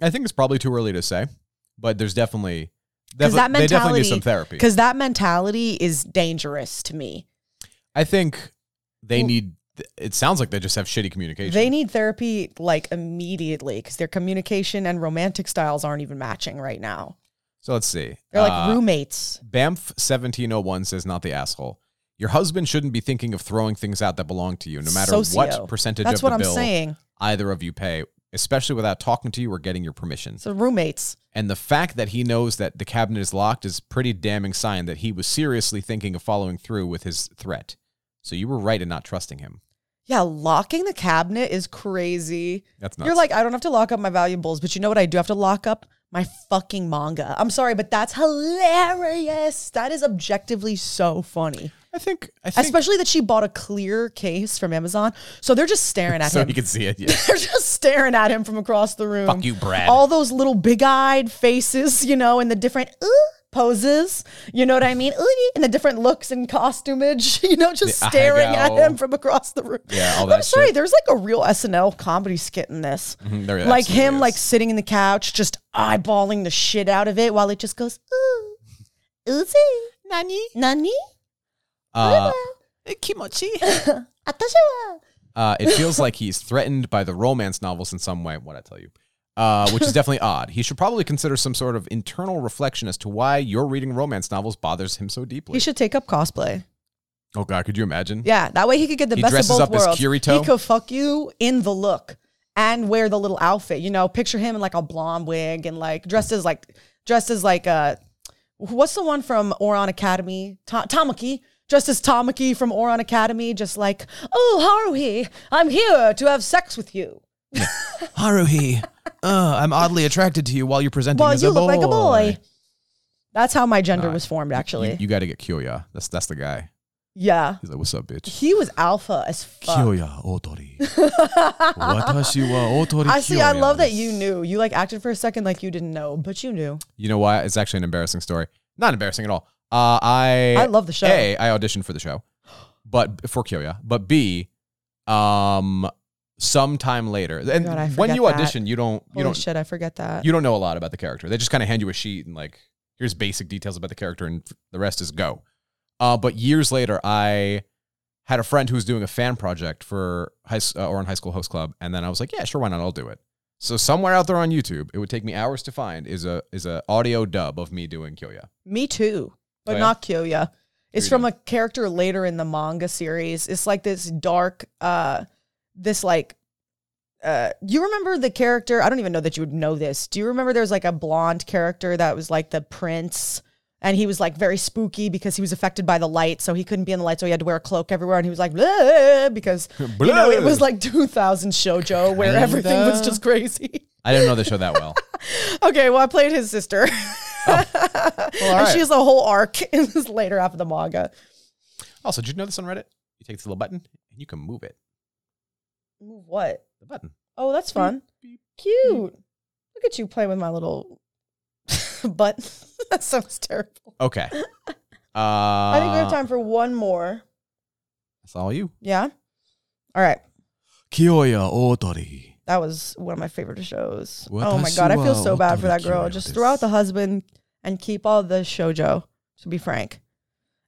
[0.00, 1.26] I think it's probably too early to say,
[1.78, 2.72] but there's definitely,
[3.16, 4.56] Because that they definitely mentality, need some therapy.
[4.56, 7.26] Because that mentality is dangerous to me.
[7.98, 8.52] I think
[9.02, 9.52] they Well- need.
[9.96, 11.54] It sounds like they just have shitty communication.
[11.54, 16.80] They need therapy like immediately because their communication and romantic styles aren't even matching right
[16.80, 17.16] now.
[17.60, 18.16] so let's see.
[18.32, 19.40] They're like Uh, roommates.
[19.48, 21.80] Bamf seventeen oh one says not the asshole.
[22.16, 25.10] Your husband shouldn't be thinking of throwing things out that belong to you, no matter
[25.12, 25.36] Socio.
[25.38, 26.96] what percentage That's of what the I'm bill saying.
[27.20, 30.38] either of you pay, especially without talking to you or getting your permission.
[30.38, 31.16] So roommates.
[31.32, 34.86] And the fact that he knows that the cabinet is locked is pretty damning sign
[34.86, 37.76] that he was seriously thinking of following through with his threat.
[38.28, 39.60] So you were right in not trusting him.
[40.04, 42.64] Yeah, locking the cabinet is crazy.
[42.78, 43.06] That's nuts.
[43.06, 45.06] You're like, I don't have to lock up my valuables, but you know what I
[45.06, 45.86] do have to lock up?
[46.10, 47.34] My fucking manga.
[47.38, 49.70] I'm sorry, but that's hilarious.
[49.70, 51.72] That is objectively so funny.
[51.92, 55.12] I think, I think Especially that she bought a clear case from Amazon.
[55.40, 56.30] So they're just staring at him.
[56.30, 56.48] so him.
[56.48, 56.98] he can see it.
[57.00, 57.08] Yeah.
[57.26, 59.26] They're just staring at him from across the room.
[59.26, 59.88] Fuck you, Brad.
[59.88, 63.06] All those little big-eyed faces, you know, and the different uh,
[63.50, 64.24] poses.
[64.52, 65.12] You know what I mean?
[65.54, 67.42] And the different looks and costumage.
[67.48, 69.78] You know, just The staring at him from across the room.
[69.90, 70.66] Yeah, all I'm sorry.
[70.66, 70.74] shit.
[70.74, 73.16] There's like a real SNL comedy skit in this.
[73.24, 74.20] Mhm, there like him, is.
[74.20, 77.76] like sitting in the couch, just eyeballing the shit out of it while it just
[77.76, 78.56] goes ooh,
[79.28, 79.54] oozy,
[80.06, 80.92] nani, nani,
[81.94, 82.32] Uh,
[83.00, 83.50] kimochi,
[84.26, 85.00] atasha
[85.36, 88.36] uh, it feels like he's threatened by the romance novels in some way.
[88.36, 88.90] What I tell you,
[89.38, 90.50] uh, which is definitely odd.
[90.50, 94.30] He should probably consider some sort of internal reflection as to why your reading romance
[94.30, 95.54] novels bothers him so deeply.
[95.54, 96.64] He should take up cosplay.
[97.36, 98.22] oh God, could you imagine?
[98.24, 100.00] Yeah, that way he could get the He best of both up as worlds.
[100.00, 100.38] Kirito?
[100.40, 102.16] He could fuck you in the look
[102.56, 103.80] and wear the little outfit.
[103.80, 106.66] You know, picture him in like a blonde wig and like dressed as like
[107.06, 107.96] dressed as like uh
[108.56, 110.58] what's the one from Ouran Academy?
[110.66, 111.40] Ta- Tamaki.
[111.68, 116.78] Dressed as Tamaki from Ouran Academy, just like, oh Haruhi, I'm here to have sex
[116.78, 117.20] with you.
[118.16, 118.82] Haruhi,
[119.22, 121.82] uh, I'm oddly attracted to you while you're presenting Well, as you a look like
[121.82, 122.36] a boy.
[123.32, 124.96] That's how my gender was formed, actually.
[124.98, 125.84] You, got to get Kyoya.
[125.92, 126.70] That's that's the guy.
[127.14, 127.56] yeah.
[127.60, 128.26] He's like, what's up, bitch?
[128.26, 129.76] He was alpha as fuck.
[129.78, 130.78] Kyoya otori.
[130.78, 133.40] Watashi wa otori I see.
[133.40, 134.42] I Kyoya love that you knew.
[134.42, 136.78] You like acted for a second like you didn't know, but you knew.
[136.96, 137.42] You know why?
[137.42, 138.46] It's actually an embarrassing story.
[138.76, 139.46] Not embarrassing at all.
[139.70, 141.06] Uh, I I love the show.
[141.06, 142.22] A, I auditioned for the show,
[142.84, 143.78] but for Kyoya.
[143.84, 144.48] But B,
[145.06, 145.88] um,
[146.38, 148.34] sometime later, and God, when you that.
[148.34, 150.24] audition, you don't you Holy don't shit, I forget that.
[150.24, 151.28] you don't know a lot about the character.
[151.28, 152.58] They just kind of hand you a sheet and like
[152.98, 155.42] here's basic details about the character, and the rest is go.
[156.00, 157.62] Uh, but years later, I
[158.24, 161.32] had a friend who was doing a fan project for high uh, Ouran High School
[161.32, 162.80] Host Club, and then I was like, yeah, sure, why not?
[162.80, 163.20] I'll do it.
[163.60, 166.42] So somewhere out there on YouTube, it would take me hours to find is a
[166.52, 168.48] is a audio dub of me doing Kyoya.
[168.64, 169.32] Me too,
[169.66, 169.80] but Oh, yeah?
[169.80, 170.50] not Kyoya.
[170.92, 173.46] It's from a character later in the manga series.
[173.46, 175.24] It's like this dark, uh,
[175.78, 176.36] this like,
[177.22, 178.82] uh, you remember the character?
[178.82, 180.06] I don't even know that you would know this.
[180.06, 183.42] Do you remember there was like a blonde character that was like the prince?
[183.80, 186.64] And he was like very spooky because he was affected by the light, so he
[186.64, 188.18] couldn't be in the light, so he had to wear a cloak everywhere.
[188.18, 188.52] And he was like,
[189.32, 193.88] because you know it was like 2000 shojo where everything was just crazy.
[194.04, 194.94] I didn't know the show that well.
[195.62, 196.82] Okay, well, I played his sister.
[197.48, 198.68] all and right.
[198.72, 201.10] she has a whole arc in this later half of the manga.
[202.04, 202.84] Also, did you know this on Reddit?
[203.18, 204.76] You take this little button and you can move it.
[205.98, 206.64] What?
[206.80, 207.10] The button.
[207.36, 208.02] Oh, that's fun.
[208.22, 208.40] beep.
[208.56, 209.14] Cute.
[209.74, 211.00] Look at you playing with my little
[212.04, 212.64] butt.
[212.90, 213.94] that sounds terrible.
[214.00, 214.28] Okay.
[214.32, 214.72] Uh,
[215.14, 217.22] I think we have time for one more.
[218.22, 218.70] That's all you.
[218.80, 219.08] Yeah.
[219.94, 220.18] All right.
[220.90, 222.34] Kyoya Otori.
[222.46, 224.26] That was one of my favorite shows.
[224.32, 226.08] oh my god, I feel so bad for that girl.
[226.08, 227.22] Just throw out the husband
[227.62, 229.04] and keep all the shojo,
[229.42, 230.00] to be frank.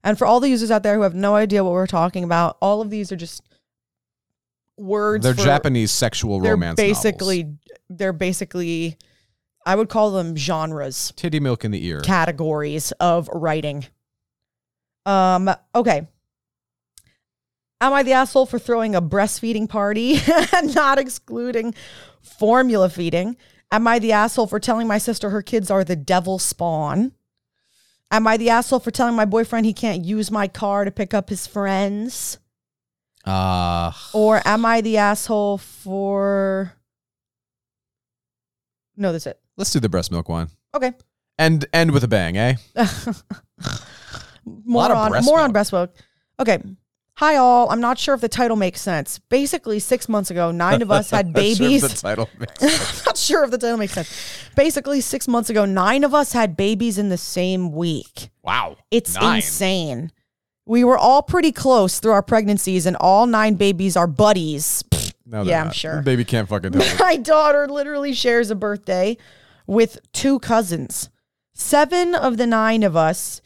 [0.05, 2.59] And for all the users out there who have no idea what we're talking about,
[2.61, 3.43] all of these are just
[4.81, 5.23] words.
[5.25, 7.59] They're for- Japanese sexual They're romance basically novels.
[7.89, 8.97] they're basically
[9.67, 12.01] I would call them genres, titty milk in the ear.
[12.01, 13.87] categories of writing.
[15.07, 16.09] Um, okay.
[17.83, 20.19] Am I the asshole for throwing a breastfeeding party
[20.55, 21.75] and not excluding
[22.21, 23.37] formula feeding?
[23.73, 27.13] Am I the asshole for telling my sister her kids are the devil spawn?
[28.11, 31.15] Am I the asshole for telling my boyfriend he can't use my car to pick
[31.15, 32.39] up his friends?
[33.25, 36.73] Uh, Or am I the asshole for
[38.97, 39.39] No, that's it.
[39.57, 40.49] let's do the breast milk one.
[40.75, 40.93] Okay.
[41.39, 42.55] And end with a bang, eh?
[44.45, 45.45] more on breast more milk.
[45.45, 45.95] on breast milk.
[46.39, 46.59] Okay.
[47.15, 47.69] Hi all.
[47.71, 49.19] I'm not sure if the title makes sense.
[49.19, 51.83] Basically, six months ago, nine of us had Not sure babies.
[51.83, 54.11] the title makes not sure if the title makes sense.
[54.57, 58.31] Basically, six months ago, nine of us had babies in the same week.
[58.43, 58.77] wow.
[58.91, 59.37] It's Nine.
[59.37, 60.13] insane.
[60.71, 64.85] We were all pretty close through our pregnancies, and all nine babies are buddies.
[65.27, 65.75] No, they're Yeah, I'm not.
[65.75, 66.01] sure.
[66.03, 66.97] Baby can't fucking tell.
[67.01, 69.17] My daughter literally shares a birthday
[69.67, 71.11] with two cousins.
[71.55, 73.43] Seven of the nine of us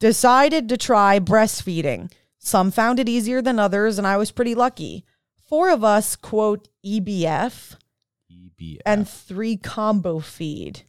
[0.00, 2.10] decided to try breastfeeding.
[2.38, 5.04] Some found it easier than others, and I was pretty lucky.
[5.48, 7.76] Four of us, quote, EBF,
[8.32, 8.78] EBF.
[8.84, 10.82] and three combo feed.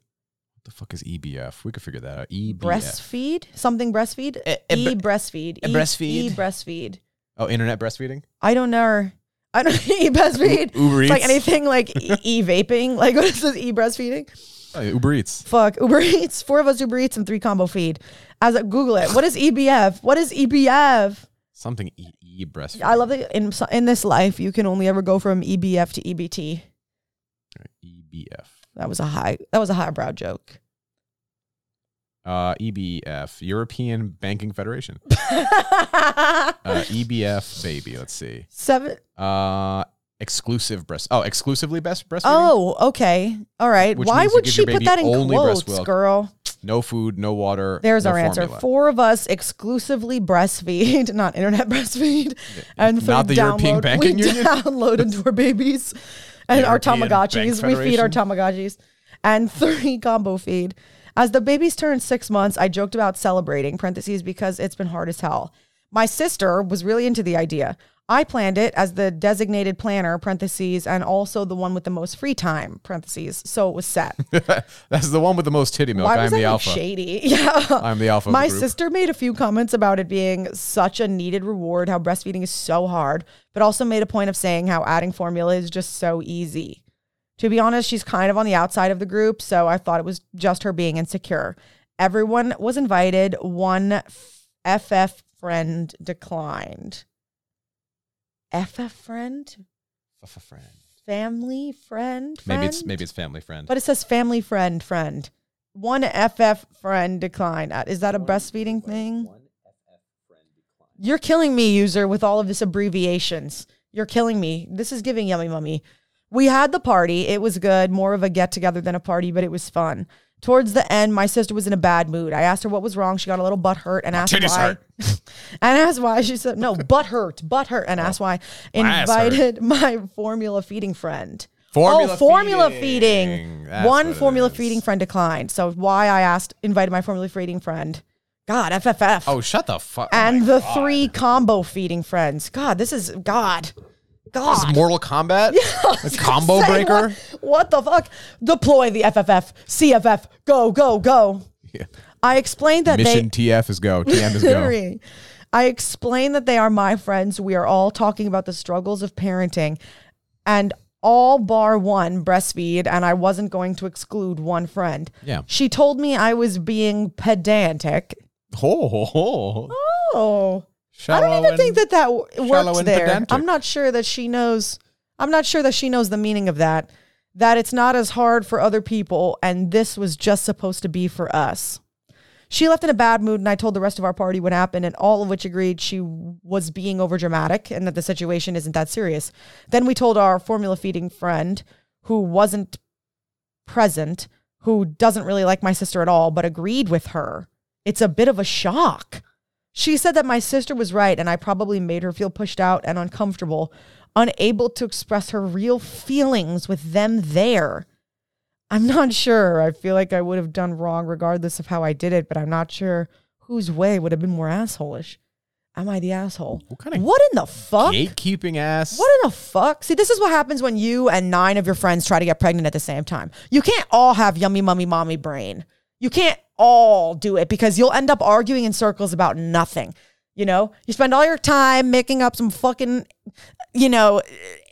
[0.67, 1.63] What the fuck is EBF?
[1.63, 2.29] We could figure that out.
[2.29, 2.57] EBF.
[2.57, 3.45] Breastfeed?
[3.55, 4.37] Something breastfeed?
[4.69, 5.59] E bre- breastfeed.
[5.63, 6.01] E- breastfeed?
[6.01, 6.99] E breastfeed.
[7.37, 8.23] Oh, internet breastfeeding.
[8.41, 9.09] I don't know.
[9.53, 10.75] I don't e breastfeed.
[10.75, 12.95] Uber It's like anything like e vaping.
[12.97, 14.27] Like what is this e breastfeeding?
[14.75, 15.41] Oh, Uber Eats.
[15.43, 16.41] Fuck Uber Eats.
[16.41, 17.99] Four of us Uber Eats and three combo feed.
[18.41, 20.03] As I Google it, what is EBF?
[20.03, 21.25] What is EBF?
[21.53, 22.83] Something E E breastfeeding.
[22.83, 26.01] I love that in in this life you can only ever go from EBF to
[26.01, 26.61] EBT.
[27.85, 28.47] EBF.
[28.77, 29.37] That was a high.
[29.51, 30.59] That was a highbrow joke.
[32.23, 33.41] Uh, EBF.
[33.41, 34.99] European Banking Federation.
[35.29, 37.97] Uh, EBF baby.
[37.97, 38.45] Let's see.
[38.49, 38.97] Seven.
[39.17, 39.85] Uh,
[40.19, 41.07] exclusive breast.
[41.11, 42.23] Oh, exclusively best breastfeeding.
[42.25, 43.37] Oh, okay.
[43.59, 43.97] All right.
[43.97, 46.33] Which Why would she put that in breast quotes, girl?
[46.63, 47.79] No food, no water.
[47.83, 48.47] There's no our answer.
[48.47, 52.37] Four of us exclusively breastfeed, not internet breastfeed,
[52.77, 53.81] and Not the European download.
[53.81, 54.43] Banking we Union?
[54.45, 55.93] download into our babies
[56.47, 57.65] and our Tamagotchis.
[57.65, 58.09] We feed our?
[58.09, 58.77] Tamagotchis,
[59.23, 60.75] and three combo feed.
[61.15, 65.09] As the babies turned six months, I joked about celebrating (parentheses) because it's been hard
[65.09, 65.53] as hell.
[65.91, 67.77] My sister was really into the idea.
[68.09, 72.15] I planned it as the designated planner (parentheses) and also the one with the most
[72.15, 73.43] free time (parentheses).
[73.45, 74.15] So it was set.
[74.89, 76.05] That's the one with the most titty milk.
[76.07, 76.69] Why I'm was the that alpha.
[76.69, 77.19] shady?
[77.23, 77.65] Yeah.
[77.69, 78.29] I'm the alpha.
[78.29, 81.89] of the My sister made a few comments about it being such a needed reward,
[81.89, 85.55] how breastfeeding is so hard, but also made a point of saying how adding formula
[85.55, 86.83] is just so easy.
[87.39, 89.99] To be honest, she's kind of on the outside of the group, so I thought
[89.99, 91.55] it was just her being insecure.
[91.99, 93.35] Everyone was invited.
[93.41, 94.01] One
[94.65, 97.03] FF friend declined.
[98.51, 99.65] FF friend?
[100.23, 100.63] F- friend.
[101.05, 102.37] Family friend?
[102.45, 103.67] Maybe it's maybe it's family friend.
[103.67, 105.29] But it says family friend friend.
[105.73, 107.71] One FF friend declined.
[107.71, 109.23] Uh, Is that a breastfeeding thing?
[109.25, 109.75] One FF
[110.27, 110.91] friend declined.
[110.97, 113.67] You're killing me, user, with all of this abbreviations.
[113.93, 114.67] You're killing me.
[114.69, 115.83] This is giving yummy mummy.
[116.29, 117.27] We had the party.
[117.27, 120.07] It was good, more of a get together than a party, but it was fun.
[120.41, 122.31] Towards the end, my sister was in a bad mood.
[122.31, 123.17] I asked her what was wrong.
[123.17, 124.59] She got a little butt hurt and asked why.
[124.59, 124.85] hurt.
[125.61, 126.21] and asked why.
[126.21, 128.39] She said, "No, butt hurt, butt hurt," and asked why.
[128.73, 129.01] My.
[129.01, 131.45] Invited my formula feeding friend.
[131.71, 133.29] Formula oh, formula feeding.
[133.29, 133.63] feeding.
[133.65, 134.55] That's One what it formula is.
[134.57, 135.51] feeding friend declined.
[135.51, 138.01] So why I asked, invited my formula feeding friend.
[138.47, 139.25] God, FFF.
[139.27, 140.09] oh, shut the fuck.
[140.13, 142.49] and the three combo feeding friends.
[142.49, 143.71] God, this is God.
[144.31, 144.55] God.
[144.55, 145.55] This is Mortal Kombat.
[146.03, 147.09] a combo breaker.
[147.09, 148.09] What, what the fuck?
[148.43, 151.41] Deploy the FFF, CFF, go, go, go.
[151.73, 151.85] Yeah.
[152.23, 153.47] I explained that Mission they.
[153.47, 154.03] TF is go.
[154.03, 154.99] TM is go.
[155.53, 157.39] I explained that they are my friends.
[157.39, 159.79] We are all talking about the struggles of parenting,
[160.45, 165.09] and all bar one breastfeed, and I wasn't going to exclude one friend.
[165.23, 165.43] Yeah.
[165.45, 168.15] She told me I was being pedantic.
[168.55, 169.69] Ho ho
[170.13, 170.65] oh.
[171.07, 171.13] Oh.
[171.13, 172.99] I don't even and- think that that w- works there.
[173.05, 173.31] pedantic.
[173.33, 174.79] I'm not sure that she knows.
[175.19, 176.89] I'm not sure that she knows the meaning of that.
[177.35, 181.07] That it's not as hard for other people, and this was just supposed to be
[181.07, 181.79] for us.
[182.49, 184.53] She left in a bad mood, and I told the rest of our party what
[184.53, 188.71] happened, and all of which agreed she was being overdramatic and that the situation isn't
[188.71, 189.31] that serious.
[189.69, 191.61] Then we told our formula feeding friend,
[192.03, 192.77] who wasn't
[193.65, 194.27] present,
[194.61, 197.47] who doesn't really like my sister at all, but agreed with her.
[197.85, 199.21] It's a bit of a shock.
[199.79, 202.81] She said that my sister was right and I probably made her feel pushed out
[202.83, 203.71] and uncomfortable.
[204.15, 207.85] unable to express her real feelings with them there.
[208.71, 209.61] I'm not sure.
[209.61, 212.37] I feel like I would have done wrong regardless of how I did it, but
[212.37, 213.07] I'm not sure
[213.41, 215.17] whose way would have been more assholish.
[215.75, 216.63] Am I the asshole?
[216.69, 217.93] What kind of What in the fuck?
[217.93, 218.97] gatekeeping ass?
[218.97, 219.83] What in the fuck?
[219.83, 222.39] See, this is what happens when you and nine of your friends try to get
[222.39, 223.29] pregnant at the same time.
[223.51, 225.63] You can't all have yummy mummy mommy brain.
[225.99, 229.93] You can't all do it because you'll end up arguing in circles about nothing.
[230.35, 233.07] You know, you spend all your time making up some fucking,
[233.73, 234.21] you know,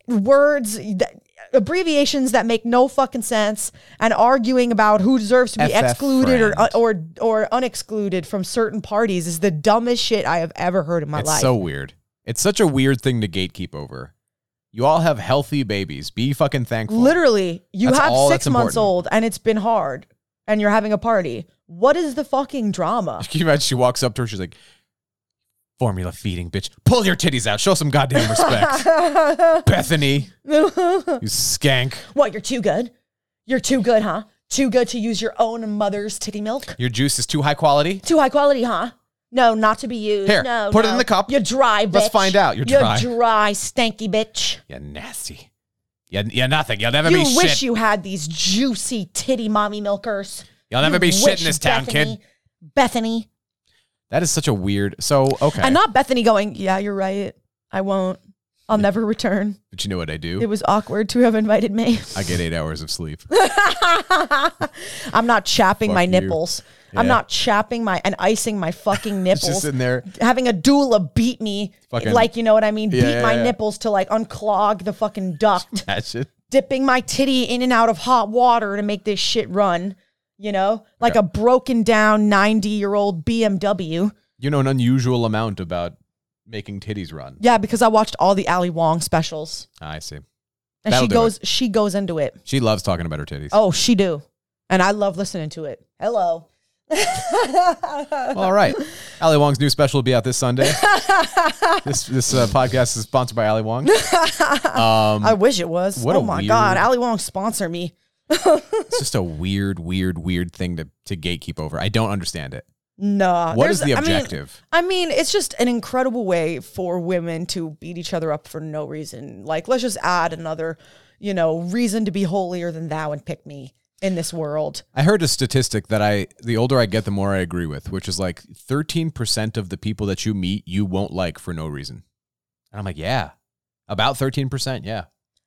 [0.07, 1.21] words, that,
[1.53, 6.41] abbreviations that make no fucking sense, and arguing about who deserves to be FF excluded
[6.41, 6.69] or friend.
[6.75, 11.09] or or unexcluded from certain parties is the dumbest shit I have ever heard in
[11.09, 11.41] my It's life.
[11.41, 11.93] so weird.
[12.25, 14.13] It's such a weird thing to gatekeep over.
[14.71, 16.09] You all have healthy babies.
[16.11, 16.99] Be fucking thankful.
[16.99, 18.77] Literally, you That's have six months important.
[18.77, 20.05] old and it's been hard
[20.47, 21.45] and you're having a party.
[21.67, 23.21] What is the fucking drama?
[23.29, 24.55] Can you imagine she walks up to her, she's like,
[25.77, 26.69] formula feeding bitch.
[26.85, 27.59] Pull your titties out.
[27.59, 28.85] Show some goddamn respect.
[29.65, 30.29] Bethany.
[30.45, 31.95] You skank.
[32.13, 32.91] what, you're too good?
[33.45, 34.23] You're too good, huh?
[34.49, 36.75] Too good to use your own mother's titty milk?
[36.77, 37.99] Your juice is too high quality.
[37.99, 38.91] Too high quality, huh?
[39.31, 40.29] No, not to be used.
[40.31, 41.29] Here, no, put it in the cup.
[41.29, 41.93] You're dry, bitch.
[41.93, 42.55] Let's find out.
[42.55, 42.97] You're dry.
[42.99, 44.59] You're dry, stanky bitch.
[44.69, 45.49] Yeah, nasty.
[46.15, 46.79] Yeah, yeah, nothing.
[46.79, 47.61] You'll never You be You wish shit.
[47.63, 50.45] you had these juicy titty mommy milkers.
[50.69, 52.25] You'll never You be shit in this town, Bethany, kid.
[52.73, 53.29] Bethany.
[54.11, 54.95] That is such a weird.
[55.01, 57.33] So okay, And not Bethany going, yeah, you're right.
[57.71, 58.19] I won't.
[58.69, 59.57] I'll never return.
[59.69, 60.41] but you know what I do?
[60.41, 61.99] It was awkward to have invited me.
[62.15, 63.21] I get eight hours of sleep.
[65.13, 66.07] I'm not chapping Fuck my you.
[66.09, 66.63] nipples.
[66.97, 69.47] I'm not chapping my and icing my fucking nipples.
[69.49, 70.03] Just sitting there.
[70.21, 73.21] Having a doula beat me, Fucking- like you know what I mean, Yeah, beat yeah,
[73.21, 73.43] my yeah.
[73.43, 76.27] nipples to like unclog the fucking duct, That shit.
[76.49, 79.95] dipping my titty in and out of hot water to make this shit run.
[80.37, 81.21] You know, like Yeah.
[81.21, 84.11] a broken down 90 year old BMW.
[84.37, 85.93] You know an unusual amount about
[86.45, 87.37] making titties run.
[87.39, 90.17] Yeah, because I watched all the Ali Wong specials, ah, I see.
[90.17, 90.25] and
[90.83, 92.35] That'll she goes, she goes into it.
[92.43, 93.49] She loves talking about her titties.
[93.53, 94.21] Oh, she do,
[94.69, 95.83] and I love listening to it.
[96.01, 96.47] Hello.
[96.89, 98.75] Well, all right.
[99.21, 100.63] Ali Wong's new special will be out this Sunday.
[101.83, 103.89] this this uh, podcast is sponsored by Ali Wong.
[104.75, 106.03] Um, I wish it was.
[106.03, 107.95] What oh my god, Ali won't sponsor me.
[108.29, 111.79] it's just a weird, weird, weird thing to, to gatekeep over.
[111.79, 112.65] I don't understand it.
[112.97, 113.55] Nah.
[113.55, 114.61] What is the I mean- objective?
[114.71, 118.59] I mean, it's just an incredible way for women to beat each other up for
[118.59, 119.45] no reason.
[119.45, 120.77] Like, let's just add another,
[121.19, 123.73] you know, reason to be holier than thou and pick me
[124.05, 124.83] in this world.
[124.93, 127.91] I heard a statistic that I, the older I get, the more I agree with,
[127.91, 131.67] which is like 13% of the people that you meet, you won't like for no
[131.67, 132.03] reason.
[132.71, 133.31] And I'm like, yeah,
[133.87, 134.81] about 13%.
[134.85, 135.05] Yeah.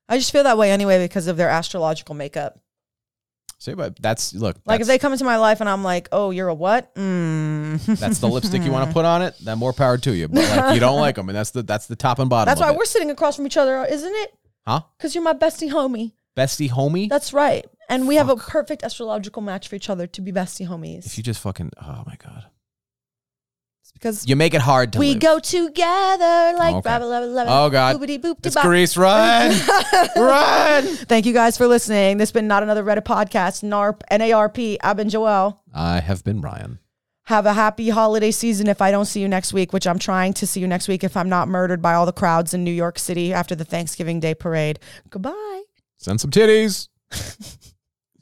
[0.09, 2.59] I just feel that way anyway because of their astrological makeup.
[3.61, 6.31] Say, but that's, look, Like, if they come into my life and I'm like, oh,
[6.31, 6.95] you're a what?
[6.95, 7.85] Mm.
[7.99, 10.29] that's the lipstick you want to put on it, then more power to you.
[10.29, 11.29] But like, you don't like them.
[11.29, 12.47] And that's the, that's the top and bottom.
[12.47, 12.77] That's why it.
[12.77, 14.33] we're sitting across from each other, isn't it?
[14.67, 14.83] huh?
[14.97, 16.13] Because you're my bestie homie.
[16.37, 17.09] Bestie homie.
[17.09, 17.67] That's right.
[17.89, 21.07] And we have a perfect astrological match for each other to be bestie homies.
[21.07, 22.45] if you just fucking, oh my God.
[23.83, 27.05] It's because You make it hard to we go together like Okay.
[27.49, 27.97] Oh, God.
[27.97, 28.55] boopity boop It's.
[28.61, 28.99] Grease.
[28.99, 29.51] Run.
[30.17, 30.85] Run.
[31.07, 32.19] Thank you guys for listening.
[32.19, 33.63] This has been not another Reddit podcast.
[33.65, 34.79] NARP, N-A-R-P.
[34.83, 35.59] I've been Joelle.
[35.73, 36.81] I have been Ryan.
[37.25, 40.35] Have a happy holiday season if I don't see you next week, which I'm trying
[40.35, 42.71] to see you next week if I'm not murdered by all the crowds in New
[42.73, 44.79] York City after the Thanksgiving Day parade.
[45.09, 45.63] Goodbye.
[45.97, 46.89] Send some titties.